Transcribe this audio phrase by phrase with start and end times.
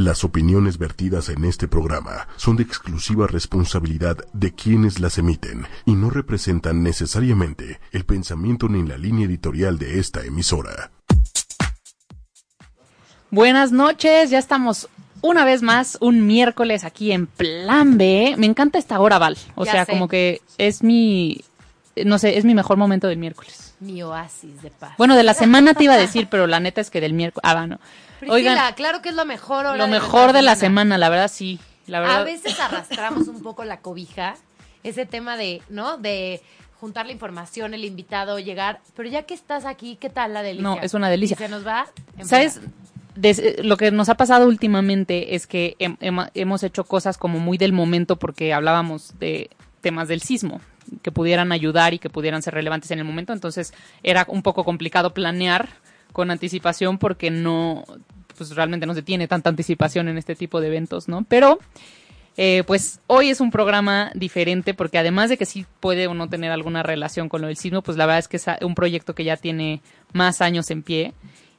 [0.00, 5.92] Las opiniones vertidas en este programa son de exclusiva responsabilidad de quienes las emiten y
[5.92, 10.90] no representan necesariamente el pensamiento ni la línea editorial de esta emisora.
[13.30, 14.88] Buenas noches, ya estamos
[15.20, 18.36] una vez más un miércoles aquí en Plan B.
[18.38, 19.36] Me encanta esta hora, Val.
[19.54, 19.92] O Ya sea, sé.
[19.92, 21.42] como que es mi,
[21.96, 23.74] no sé, es mi mejor momento del miércoles.
[23.80, 24.92] Mi oasis de paz.
[24.98, 27.42] Bueno, de la semana te iba a decir, pero la neta es que del miércoles.
[27.44, 27.78] Ah, bueno.
[28.20, 31.08] Priscila, Oigan, claro que es lo mejor hora lo de mejor de la semana, la
[31.08, 31.58] verdad sí.
[31.86, 32.20] La verdad.
[32.20, 34.36] A veces arrastramos un poco la cobija,
[34.84, 35.96] ese tema de, ¿no?
[35.96, 36.40] De
[36.78, 38.80] juntar la información, el invitado, llegar.
[38.94, 40.62] Pero ya que estás aquí, ¿qué tal la delicia?
[40.62, 41.34] No, es una delicia.
[41.34, 41.86] Y se nos va.
[42.22, 42.60] ¿Sabes?
[43.16, 47.38] Des- lo que nos ha pasado últimamente es que hem- hem- hemos hecho cosas como
[47.40, 50.60] muy del momento porque hablábamos de temas del sismo
[51.02, 53.32] que pudieran ayudar y que pudieran ser relevantes en el momento.
[53.32, 53.72] Entonces
[54.02, 55.68] era un poco complicado planear
[56.12, 57.84] con anticipación porque no,
[58.36, 61.24] pues realmente no se tiene tanta anticipación en este tipo de eventos, ¿no?
[61.28, 61.58] Pero
[62.36, 66.28] eh, pues hoy es un programa diferente porque además de que sí puede o no
[66.28, 69.14] tener alguna relación con lo del sismo, pues la verdad es que es un proyecto
[69.14, 69.82] que ya tiene
[70.12, 71.12] más años en pie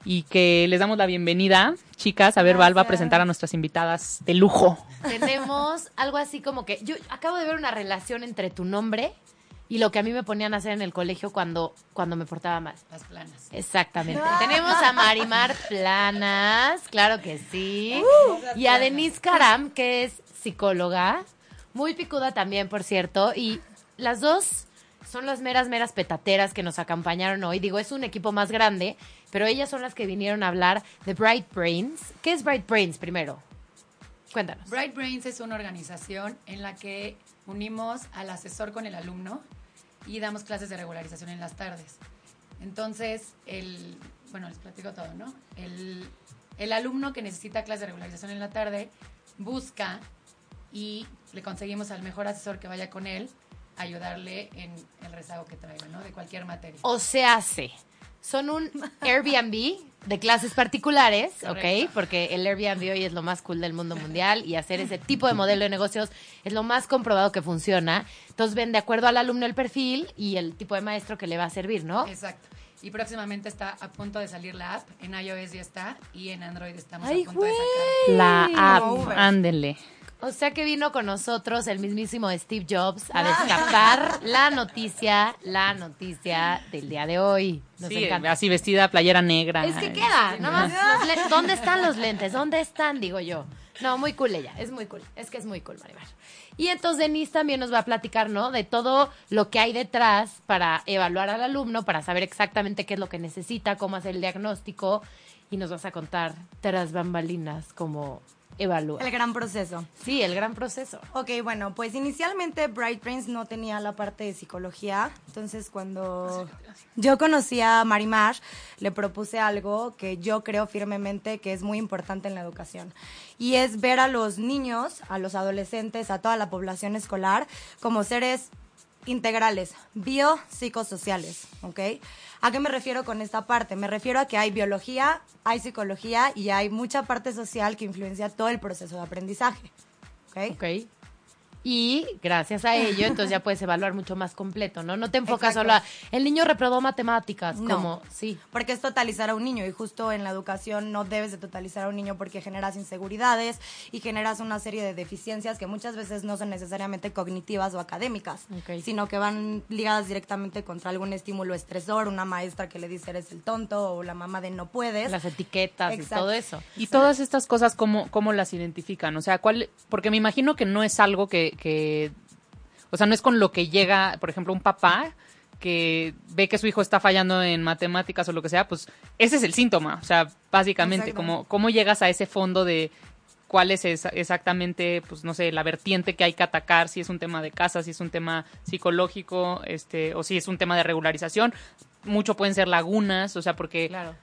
[0.03, 2.37] y que les damos la bienvenida, chicas.
[2.37, 4.77] A ver, Val va a presentar a nuestras invitadas de lujo.
[5.03, 6.79] Tenemos algo así como que.
[6.83, 9.13] Yo acabo de ver una relación entre tu nombre
[9.71, 12.25] y lo que a mí me ponían a hacer en el colegio cuando, cuando me
[12.25, 12.75] portaba mal.
[12.91, 13.47] Las planas.
[13.51, 14.21] Exactamente.
[14.39, 18.03] Tenemos a Marimar Planas, claro que sí.
[18.57, 21.23] y a Denise Caram, que es psicóloga,
[21.73, 23.31] muy picuda también, por cierto.
[23.33, 23.61] Y
[23.95, 24.65] las dos
[25.11, 27.59] son las meras, meras petateras que nos acompañaron hoy.
[27.59, 28.95] Digo, es un equipo más grande,
[29.29, 31.99] pero ellas son las que vinieron a hablar de Bright Brains.
[32.21, 33.43] ¿Qué es Bright Brains primero?
[34.31, 34.69] Cuéntanos.
[34.69, 39.41] Bright Brains es una organización en la que unimos al asesor con el alumno
[40.07, 41.97] y damos clases de regularización en las tardes.
[42.61, 43.97] Entonces, el,
[44.31, 45.33] bueno, les platico todo, ¿no?
[45.57, 46.07] El,
[46.57, 48.89] el alumno que necesita clases de regularización en la tarde
[49.37, 49.99] busca
[50.71, 53.29] y le conseguimos al mejor asesor que vaya con él
[53.81, 54.73] ayudarle en
[55.05, 56.01] el rezago que traiga, ¿no?
[56.01, 56.79] De cualquier materia.
[56.83, 57.71] O se hace.
[58.21, 58.69] Son un
[59.01, 61.47] Airbnb de clases particulares, ¿ok?
[61.47, 61.91] Correcto.
[61.93, 65.27] Porque el Airbnb hoy es lo más cool del mundo mundial y hacer ese tipo
[65.27, 66.09] de modelo de negocios
[66.43, 68.05] es lo más comprobado que funciona.
[68.29, 71.37] Entonces ven de acuerdo al alumno el perfil y el tipo de maestro que le
[71.37, 72.07] va a servir, ¿no?
[72.07, 72.47] Exacto.
[72.83, 74.89] Y próximamente está a punto de salir la app.
[75.01, 78.15] En iOS ya está y en Android estamos ¡Ay, a punto de sacar.
[78.15, 79.17] La app, Uber.
[80.23, 85.73] O sea que vino con nosotros el mismísimo Steve Jobs a destapar la noticia, la
[85.73, 87.63] noticia del día de hoy.
[87.79, 88.31] Nos Sí, encanta.
[88.31, 89.65] así vestida, playera negra.
[89.65, 90.99] Es que queda, nada más.
[90.99, 92.33] los le- ¿Dónde están los lentes?
[92.33, 92.99] ¿Dónde están?
[92.99, 93.45] Digo yo.
[93.81, 95.01] No, muy cool ella, es muy cool.
[95.15, 96.03] Es que es muy cool, Maribel.
[96.55, 98.51] Y entonces Denise también nos va a platicar, ¿no?
[98.51, 102.99] De todo lo que hay detrás para evaluar al alumno, para saber exactamente qué es
[102.99, 105.01] lo que necesita, cómo hacer el diagnóstico.
[105.49, 108.21] Y nos vas a contar tras bambalinas cómo
[108.57, 109.01] evalúa.
[109.01, 109.85] El gran proceso.
[110.03, 110.99] Sí, el gran proceso.
[111.13, 115.11] Ok, bueno, pues inicialmente Bright Brains no tenía la parte de psicología.
[115.27, 116.47] Entonces, cuando
[116.95, 118.35] yo conocí a Marimar,
[118.79, 122.93] le propuse algo que yo creo firmemente que es muy importante en la educación.
[123.37, 127.47] Y es ver a los niños, a los adolescentes, a toda la población escolar
[127.79, 128.49] como seres
[129.05, 131.79] integrales, biopsicosociales, ¿ok?
[132.41, 133.75] ¿A qué me refiero con esta parte?
[133.75, 138.29] Me refiero a que hay biología, hay psicología y hay mucha parte social que influencia
[138.29, 139.71] todo el proceso de aprendizaje,
[140.29, 140.55] ¿ok?
[141.63, 144.97] Y gracias a ello, entonces ya puedes evaluar mucho más completo, ¿no?
[144.97, 145.69] No te enfocas Exacto.
[145.69, 147.75] solo a, el niño reprobó matemáticas, No.
[147.75, 148.37] como, sí.
[148.51, 151.85] Porque es totalizar a un niño y justo en la educación no debes de totalizar
[151.85, 153.59] a un niño porque generas inseguridades
[153.91, 158.45] y generas una serie de deficiencias que muchas veces no son necesariamente cognitivas o académicas,
[158.83, 163.31] sino que van ligadas directamente contra algún estímulo estresor, una maestra que le dice eres
[163.31, 165.11] el tonto o la mamá de no puedes.
[165.11, 166.61] Las etiquetas y todo eso.
[166.75, 169.15] Y todas estas cosas, ¿cómo, cómo las identifican?
[169.17, 169.69] O sea, ¿cuál?
[169.89, 172.11] Porque me imagino que no es algo que, que,
[172.89, 175.13] o sea, no es con lo que llega, por ejemplo, un papá
[175.59, 178.87] que ve que su hijo está fallando en matemáticas o lo que sea, pues
[179.19, 179.99] ese es el síntoma.
[180.01, 182.89] O sea, básicamente, como, ¿cómo llegas a ese fondo de
[183.47, 187.09] cuál es esa- exactamente, pues no sé, la vertiente que hay que atacar, si es
[187.09, 190.75] un tema de casa, si es un tema psicológico, este, o si es un tema
[190.77, 191.53] de regularización?
[192.05, 194.15] Mucho pueden ser lagunas, o sea, porque Claro.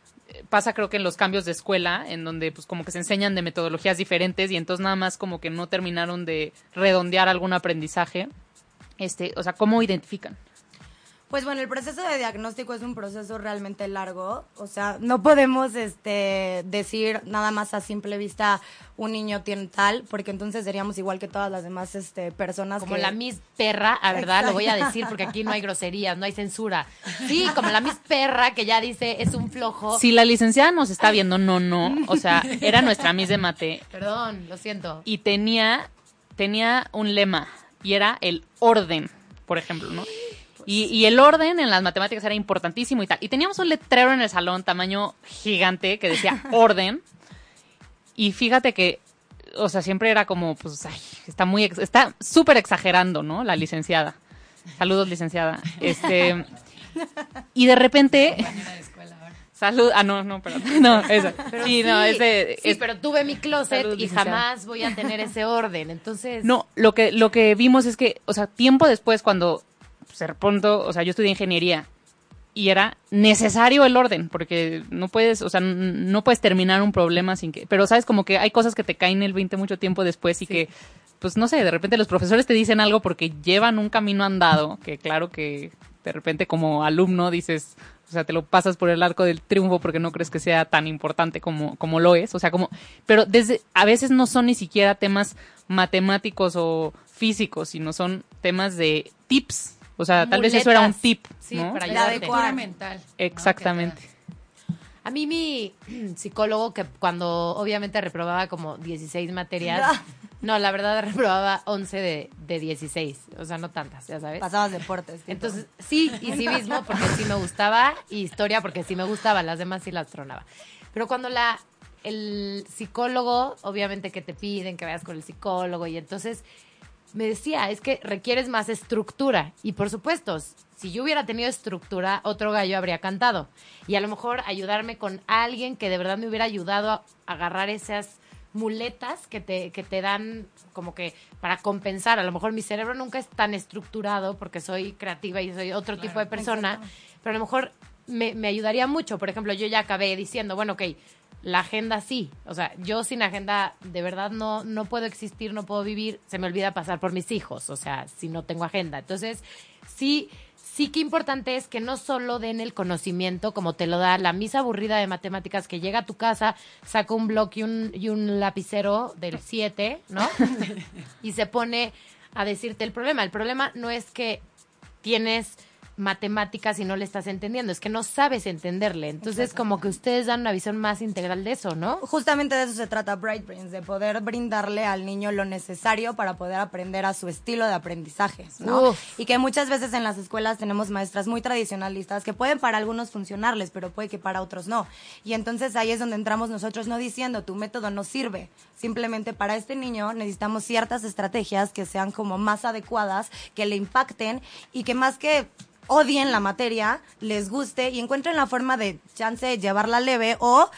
[0.49, 3.35] Pasa creo que en los cambios de escuela, en donde pues como que se enseñan
[3.35, 8.29] de metodologías diferentes y entonces nada más como que no terminaron de redondear algún aprendizaje.
[8.99, 10.37] Este, o sea, ¿cómo identifican?
[11.29, 14.47] Pues bueno, el proceso de diagnóstico es un proceso realmente largo.
[14.57, 18.63] O sea, no podemos este, decir nada más a simple vista
[18.97, 22.81] un niño tiene tal, porque entonces seríamos igual que todas las demás este, personas.
[22.81, 25.61] Como que- la Miss Perra, a verdad, lo voy a decir porque aquí no hay
[25.61, 26.87] groserías, no hay censura.
[27.27, 29.99] Sí, como la Miss Perra que ya dice es un flojo.
[29.99, 31.95] Si la licenciada nos está viendo, no, no.
[32.07, 35.03] O sea, era nuestra Miss de mate Perdón, lo siento.
[35.05, 35.91] y tenía,
[36.37, 37.49] tenía un lema
[37.83, 39.11] y era el orden,
[39.45, 40.05] por ejemplo, ¿no?
[40.71, 43.17] Y, y el orden en las matemáticas era importantísimo y tal.
[43.23, 47.01] Y teníamos un letrero en el salón, tamaño gigante, que decía orden.
[48.15, 48.99] Y fíjate que,
[49.57, 53.45] o sea, siempre era como, pues, ay, está muy, ex- está súper exagerando, ¿no?
[53.45, 54.17] La licenciada.
[54.77, 55.59] Saludos, licenciada.
[55.81, 56.45] Este,
[57.55, 58.37] y de repente,
[59.53, 61.33] salud, ah, no, no, perdón, no, eso.
[61.51, 64.31] Pero sí, no, ese, sí, es- pero tuve mi closet Salud, y licenciada.
[64.31, 65.91] jamás voy a tener ese orden.
[65.91, 69.63] Entonces, No, lo que, lo que vimos es que, o sea, tiempo después, cuando
[70.19, 71.87] se pronto, o sea, yo estudié ingeniería
[72.55, 77.37] y era necesario el orden, porque no puedes, o sea, no puedes terminar un problema
[77.37, 80.03] sin que, pero sabes, como que hay cosas que te caen el 20 mucho tiempo
[80.03, 80.69] después y que,
[81.21, 84.79] pues no sé, de repente los profesores te dicen algo porque llevan un camino andado,
[84.83, 85.71] que claro que
[86.05, 87.77] de repente como alumno dices,
[88.09, 90.65] o sea, te lo pasas por el arco del triunfo porque no crees que sea
[90.65, 92.35] tan importante como, como lo es.
[92.35, 92.71] O sea, como,
[93.05, 95.37] pero desde, a veces no son ni siquiera temas
[95.69, 99.78] matemáticos o físicos, sino son temas de tips.
[99.99, 101.73] O sea, tal vez eso era un tip, Sí, ¿no?
[101.75, 102.53] para La adecuada.
[102.53, 102.99] Mental.
[102.99, 103.15] ¿no?
[103.19, 104.01] Exactamente.
[105.05, 105.75] A mí mi
[106.17, 110.01] psicólogo, que cuando obviamente reprobaba como 16 materias,
[110.41, 114.39] no, la verdad reprobaba 11 de, de 16, o sea, no tantas, ya sabes.
[114.39, 115.21] Pasabas deportes.
[115.21, 115.33] tipo.
[115.33, 119.59] Entonces, sí, y civismo porque sí me gustaba, y historia porque sí me gustaba, las
[119.59, 120.45] demás sí las tronaba.
[120.95, 121.59] Pero cuando la
[122.05, 126.45] el psicólogo, obviamente que te piden que vayas con el psicólogo, y entonces
[127.15, 129.53] me decía, es que requieres más estructura.
[129.63, 130.39] Y por supuesto,
[130.77, 133.49] si yo hubiera tenido estructura, otro gallo habría cantado.
[133.87, 137.71] Y a lo mejor ayudarme con alguien que de verdad me hubiera ayudado a agarrar
[137.71, 138.19] esas
[138.53, 142.19] muletas que te, que te dan como que para compensar.
[142.19, 145.99] A lo mejor mi cerebro nunca es tan estructurado porque soy creativa y soy otro
[145.99, 146.81] tipo de persona,
[147.23, 147.73] pero a lo mejor
[148.07, 149.19] me, me ayudaría mucho.
[149.19, 150.83] Por ejemplo, yo ya acabé diciendo, bueno, ok,
[151.43, 152.31] la agenda sí.
[152.47, 156.21] O sea, yo sin agenda de verdad no, no puedo existir, no puedo vivir.
[156.27, 158.99] Se me olvida pasar por mis hijos, o sea, si no tengo agenda.
[158.99, 159.43] Entonces,
[159.87, 164.19] sí, sí que importante es que no solo den el conocimiento como te lo da
[164.19, 167.91] la misa aburrida de matemáticas que llega a tu casa, saca un bloc y un,
[167.95, 170.29] y un lapicero del 7, ¿no?
[171.23, 171.93] y se pone
[172.35, 173.23] a decirte el problema.
[173.23, 174.43] El problema no es que
[175.03, 175.57] tienes
[175.99, 179.09] matemáticas y no le estás entendiendo, es que no sabes entenderle.
[179.09, 181.99] Entonces, como que ustedes dan una visión más integral de eso, ¿no?
[181.99, 186.37] Justamente de eso se trata Bright Brains, de poder brindarle al niño lo necesario para
[186.37, 188.91] poder aprender a su estilo de aprendizaje, ¿no?
[188.91, 189.19] Uf.
[189.19, 193.11] Y que muchas veces en las escuelas tenemos maestras muy tradicionalistas que pueden para algunos
[193.11, 194.87] funcionarles, pero puede que para otros no.
[195.25, 198.49] Y entonces ahí es donde entramos nosotros no diciendo tu método no sirve.
[198.77, 204.41] Simplemente para este niño necesitamos ciertas estrategias que sean como más adecuadas, que le impacten
[204.73, 205.49] y que más que
[205.89, 210.71] odien la materia, les guste y encuentren la forma de chance de llevarla leve o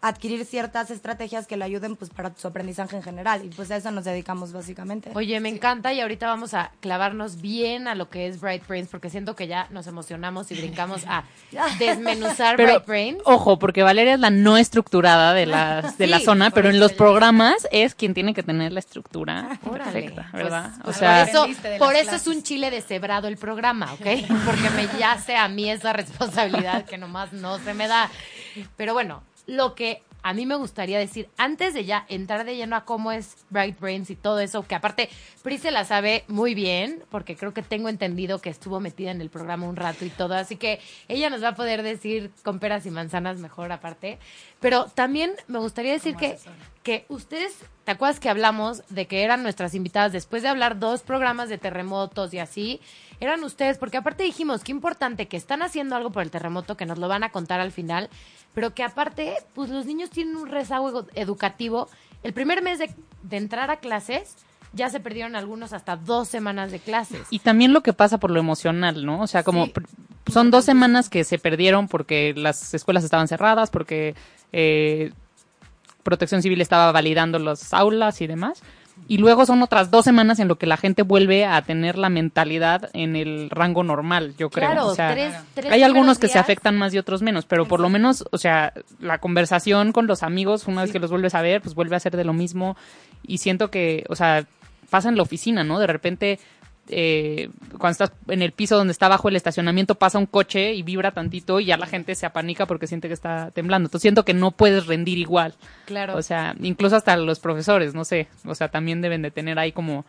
[0.00, 3.76] adquirir ciertas estrategias que le ayuden pues para su aprendizaje en general y pues a
[3.76, 5.10] eso nos dedicamos básicamente.
[5.14, 8.88] Oye, me encanta y ahorita vamos a clavarnos bien a lo que es Bright Brains
[8.88, 11.24] porque siento que ya nos emocionamos y brincamos a
[11.78, 13.22] desmenuzar Pero, Bright Brains.
[13.24, 16.92] ojo, porque Valeria es la no estructurada de la, de la zona, pero en los
[16.92, 19.92] programas es quien tiene que tener la estructura Órale.
[19.92, 20.70] perfecta, ¿verdad?
[20.70, 24.06] Pues, o pues sea, por eso, por eso es un chile deshebrado el programa, ¿ok?
[24.46, 28.10] Porque me yace a mí esa responsabilidad que nomás no se me da.
[28.76, 32.74] Pero bueno, lo que a mí me gustaría decir, antes de ya entrar de lleno
[32.74, 35.08] a cómo es Bright Brains y todo eso, que aparte
[35.44, 39.20] Pri se la sabe muy bien, porque creo que tengo entendido que estuvo metida en
[39.20, 42.58] el programa un rato y todo, así que ella nos va a poder decir con
[42.58, 44.18] peras y manzanas mejor aparte.
[44.58, 46.38] Pero también me gustaría decir que
[46.86, 47.52] que ustedes,
[47.84, 51.58] ¿te acuerdas que hablamos de que eran nuestras invitadas después de hablar dos programas de
[51.58, 52.80] terremotos y así?
[53.20, 56.86] Eran ustedes, porque aparte dijimos que importante que están haciendo algo por el terremoto, que
[56.86, 58.10] nos lo van a contar al final,
[58.54, 61.88] pero que aparte, pues los niños tienen un rezago educativo.
[62.22, 62.90] El primer mes de,
[63.22, 64.36] de entrar a clases,
[64.72, 67.26] ya se perdieron algunos hasta dos semanas de clases.
[67.30, 69.22] y también lo que pasa por lo emocional, ¿no?
[69.22, 69.72] O sea, como Sí.
[70.32, 74.14] son dos semanas que se perdieron porque las escuelas estaban cerradas, porque
[74.52, 75.12] eh,
[76.02, 78.62] Protección Civil estaba validando las aulas y demás.
[79.08, 82.08] Y luego son otras dos semanas en lo que la gente vuelve a tener la
[82.08, 84.70] mentalidad en el rango normal, yo creo.
[84.70, 87.66] Claro, O sea, tres, tres hay algunos que se afectan más y otros menos, pero
[87.66, 91.34] por lo menos, o sea, la conversación con los amigos, una vez que los vuelves
[91.36, 92.76] a ver, pues vuelve a ser de lo mismo.
[93.24, 94.44] Y siento que, o sea,
[94.90, 95.78] pasa en la oficina, ¿no?
[95.78, 96.40] De repente
[96.88, 100.82] eh, cuando estás en el piso donde está abajo el estacionamiento pasa un coche y
[100.82, 103.86] vibra tantito y ya la gente se apanica porque siente que está temblando.
[103.86, 105.54] Entonces siento que no puedes rendir igual.
[105.86, 106.16] Claro.
[106.16, 109.72] O sea, incluso hasta los profesores, no sé, o sea, también deben de tener ahí
[109.72, 110.04] como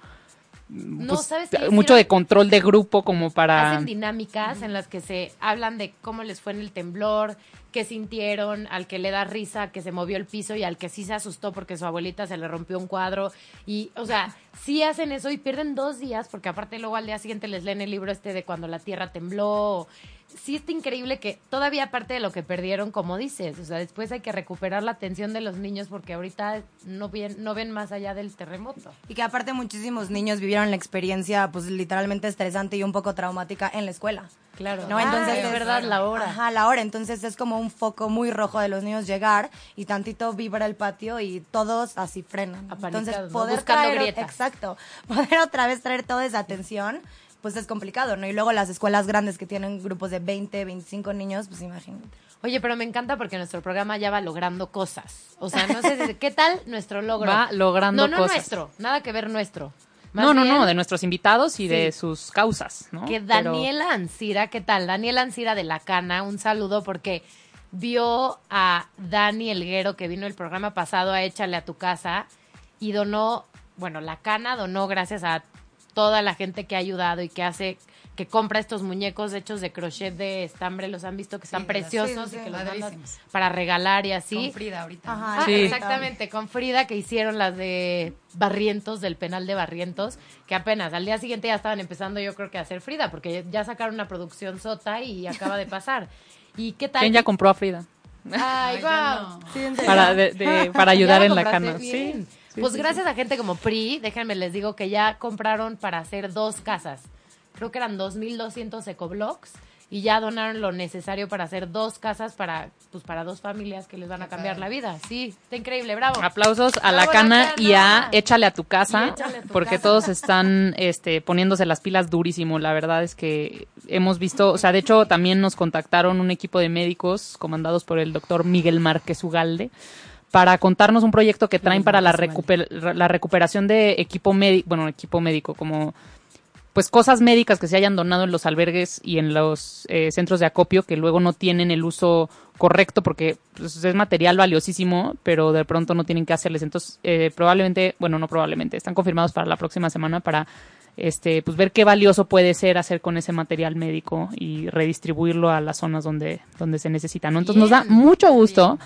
[0.70, 5.00] no, pues, ¿sabes mucho de control de grupo como para Hacen dinámicas en las que
[5.00, 7.38] se hablan de cómo les fue en el temblor,
[7.72, 10.90] qué sintieron, al que le da risa, que se movió el piso y al que
[10.90, 13.32] sí se asustó porque su abuelita se le rompió un cuadro.
[13.66, 17.18] Y, o sea, sí hacen eso y pierden dos días porque aparte luego al día
[17.18, 19.88] siguiente les leen el libro este de cuando la tierra tembló.
[20.28, 24.12] Sí está increíble que todavía aparte de lo que perdieron, como dices, o sea, después
[24.12, 27.92] hay que recuperar la atención de los niños porque ahorita no ven, no ven más
[27.92, 28.92] allá del terremoto.
[29.08, 33.72] Y que aparte muchísimos niños vivieron la experiencia pues literalmente estresante y un poco traumática
[33.74, 34.30] en la escuela.
[34.58, 34.88] Claro.
[34.90, 35.00] ¿no?
[35.00, 36.26] Entonces es verdad, la hora.
[36.32, 36.82] Ajá, la hora.
[36.82, 40.76] Entonces es como un foco muy rojo de los niños llegar y tantito vibra el
[40.76, 42.66] patio y todos así frenan.
[42.72, 44.22] Apanicados, Entonces poder traer, grieta.
[44.22, 44.76] exacto,
[45.08, 47.02] poder otra vez traer toda esa atención,
[47.48, 48.28] pues es complicado, ¿no?
[48.28, 52.08] Y luego las escuelas grandes que tienen grupos de 20, 25 niños, pues imagínate.
[52.44, 55.36] Oye, pero me encanta porque nuestro programa ya va logrando cosas.
[55.40, 57.32] O sea, no sé, si- ¿qué tal nuestro logro?
[57.32, 58.36] Va logrando No, no cosas.
[58.38, 59.72] nuestro, nada que ver nuestro.
[60.14, 63.06] Más no, no, bien no, de nuestros invitados y de sus causas, ¿no?
[63.06, 64.88] Que Pero- Daniela Ancira, ¿qué tal?
[64.88, 67.24] Daniela Ancira de La Cana, un saludo porque
[67.72, 72.26] vio a Dani Elguero que vino el programa pasado a Échale a tu casa
[72.80, 73.46] y donó,
[73.78, 75.44] bueno, La Cana donó gracias a
[75.98, 77.80] toda la gente que ha ayudado y que hace
[78.16, 82.30] que compra estos muñecos hechos de crochet de estambre, los han visto que están preciosos
[82.30, 82.46] sí, sí, y sí.
[82.46, 83.02] que los mandan
[83.32, 84.36] para regalar y así.
[84.36, 85.12] Con Frida ahorita.
[85.12, 85.38] Ajá.
[85.40, 85.54] Ah, Sí.
[85.54, 91.06] exactamente, con Frida que hicieron las de Barrientos, del penal de Barrientos, que apenas al
[91.06, 94.08] día siguiente ya estaban empezando yo creo que a hacer Frida, porque ya sacaron una
[94.08, 96.10] producción sota y acaba de pasar.
[96.56, 97.02] ¿Y qué tal?
[97.02, 97.86] ¿Quién ya compró a Frida?
[98.32, 99.40] Ay, no.
[99.54, 99.76] Serio.
[99.86, 101.74] Para, de- de- para ayudar en la cana.
[101.74, 102.28] bien.
[102.28, 102.38] Sí.
[102.58, 106.00] Sí, pues sí, gracias a gente como PRI, déjenme les digo que ya compraron para
[106.00, 107.02] hacer dos casas.
[107.54, 109.54] Creo que eran 2.200 ecoblocks
[109.90, 113.98] y ya donaron lo necesario para hacer dos casas para pues para dos familias que
[113.98, 114.98] les van a cambiar la vida.
[115.08, 116.22] Sí, está increíble, bravo.
[116.22, 118.10] Aplausos a la cana La y a.
[118.12, 119.84] Échale a tu casa, a tu porque casa.
[119.84, 122.60] todos están este, poniéndose las pilas durísimo.
[122.60, 126.60] La verdad es que hemos visto, o sea, de hecho también nos contactaron un equipo
[126.60, 129.70] de médicos comandados por el doctor Miguel Márquez Ugalde
[130.32, 134.88] para contarnos un proyecto que traen para la, recuper- la recuperación de equipo médico, bueno,
[134.88, 135.94] equipo médico, como
[136.74, 140.40] pues cosas médicas que se hayan donado en los albergues y en los eh, centros
[140.40, 142.30] de acopio que luego no tienen el uso
[142.60, 146.62] correcto porque pues, es material valiosísimo, pero de pronto no tienen que hacerles.
[146.62, 150.46] Entonces, eh, probablemente, bueno, no probablemente, están confirmados para la próxima semana para
[150.98, 155.62] este, pues ver qué valioso puede ser hacer con ese material médico y redistribuirlo a
[155.62, 157.32] las zonas donde, donde se necesita.
[157.32, 157.40] ¿no?
[157.40, 158.78] Entonces nos da mucho gusto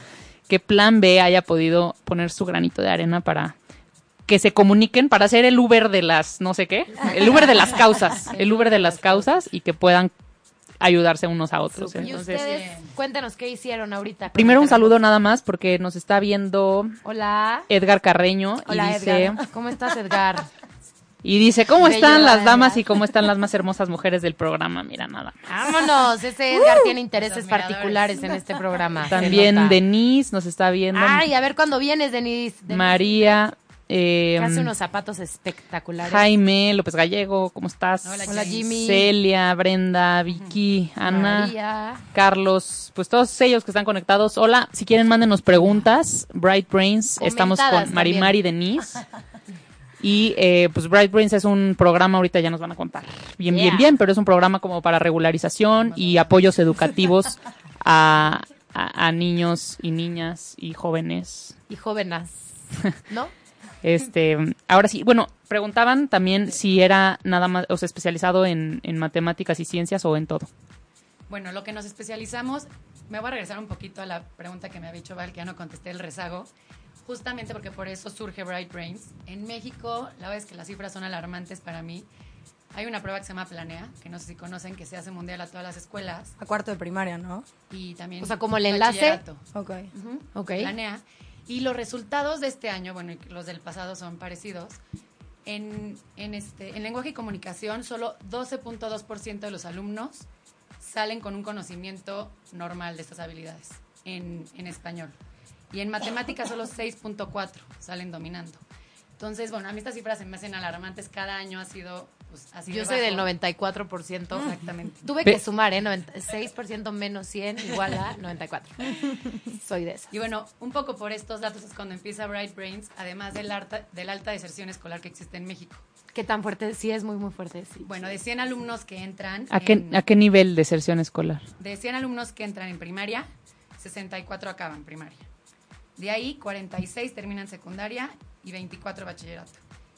[0.52, 3.56] que Plan B haya podido poner su granito de arena para
[4.26, 7.56] que se comuniquen para hacer el Uber de las no sé qué, el Uber de
[7.56, 10.12] las causas, el Uber de las causas y que puedan
[10.78, 11.96] ayudarse unos a otros.
[11.96, 12.78] y Entonces, ustedes, Bien.
[12.96, 14.34] cuéntenos qué hicieron ahorita.
[14.34, 17.64] primero un saludo nada más porque nos está viendo Hola.
[17.70, 19.48] Edgar Carreño Hola, y dice Edgar.
[19.54, 20.36] ¿Cómo estás, Edgar?
[21.24, 24.84] Y dice, ¿cómo están las damas y cómo están las más hermosas mujeres del programa?
[24.84, 25.34] Mira nada.
[25.44, 25.72] más.
[25.72, 29.06] Vámonos, ese Edgar tiene intereses particulares en este programa.
[29.10, 29.70] También.
[29.70, 31.02] Denise nos está viendo.
[31.04, 32.58] Ay, a ver cuándo vienes, Denise.
[32.62, 33.54] Denise, María
[33.94, 36.14] eh, hace unos zapatos espectaculares.
[36.14, 38.06] Jaime López Gallego, ¿cómo estás?
[38.06, 38.88] Hola, Jimmy.
[38.88, 41.96] Celia, Brenda, Vicky, Ana, María.
[42.14, 44.38] Carlos, pues todos ellos que están conectados.
[44.38, 46.26] Hola, si quieren mándenos preguntas.
[46.34, 48.78] Bright Brains, estamos con Marimar y también.
[48.78, 49.00] Denise.
[50.02, 53.04] Y eh, pues Bright Brains es un programa, ahorita ya nos van a contar
[53.38, 53.64] bien, Yeah.
[53.66, 57.38] bien, bien, pero es un programa como para regularización y apoyos educativos
[57.86, 58.42] a,
[58.74, 61.56] a- a niños y niñas y jóvenes.
[61.70, 62.30] Y jóvenes.
[63.12, 63.28] ¿No?
[63.84, 68.98] Este, ahora sí, bueno, preguntaban también si era nada más, o sea, especializado en, en
[68.98, 70.48] matemáticas y ciencias o en todo.
[71.30, 72.68] Bueno, lo que nos especializamos,
[73.10, 75.38] me voy a regresar un poquito a la pregunta que me había hecho Val, que
[75.38, 76.46] ya no contesté el rezago,
[77.12, 79.08] justamente porque por eso surge Bright Brains.
[79.26, 82.06] En México, la verdad es que las cifras son alarmantes para mí.
[82.74, 85.12] Hay una prueba que se llama Planea, que no sé si conocen, que se hace
[85.12, 87.44] mundial a todas las escuelas A cuarto de primaria, ¿no?
[87.70, 89.20] y también O sea, como el enlace.
[89.54, 89.72] Ok.
[90.36, 90.52] Ok.
[90.60, 91.02] Planea.
[91.50, 94.70] Y los resultados de este año, bueno, y los del pasado son parecidos.
[95.46, 100.12] En, en, este, en lenguaje y comunicación, solo 12.2% de los alumnos
[100.80, 103.72] salen con un conocimiento normal de estas habilidades
[104.06, 105.10] en, en español.
[105.74, 107.50] Y en matemáticas solo 6.4
[107.80, 108.58] salen dominando.
[109.14, 111.08] Entonces, bueno, a mí estas cifras se me hacen alarmantes.
[111.08, 113.28] Cada año ha sido pues así Yo de soy del bajo.
[113.30, 114.22] 94%.
[114.22, 115.00] Exactamente.
[115.06, 115.82] Tuve que sumar, ¿eh?
[115.82, 118.74] 96% menos 100 igual a 94.
[119.68, 120.12] Soy de esas.
[120.14, 123.86] Y bueno, un poco por estos datos es cuando empieza Bright Brains, además del alta,
[123.92, 125.76] de la alta deserción escolar que existe en México.
[126.14, 126.74] ¿Qué tan fuerte?
[126.74, 127.66] Sí, es muy, muy fuerte.
[127.66, 127.84] Sí.
[127.88, 131.42] Bueno, de 100 alumnos que entran, ¿A qué, en- ¿A qué nivel de deserción escolar?
[131.60, 133.26] de 100 alumnos que entran en primaria,
[133.78, 135.18] 64 acaban primaria.
[136.02, 138.10] De ahí, 46 terminan secundaria
[138.44, 139.52] y 24 bachillerato.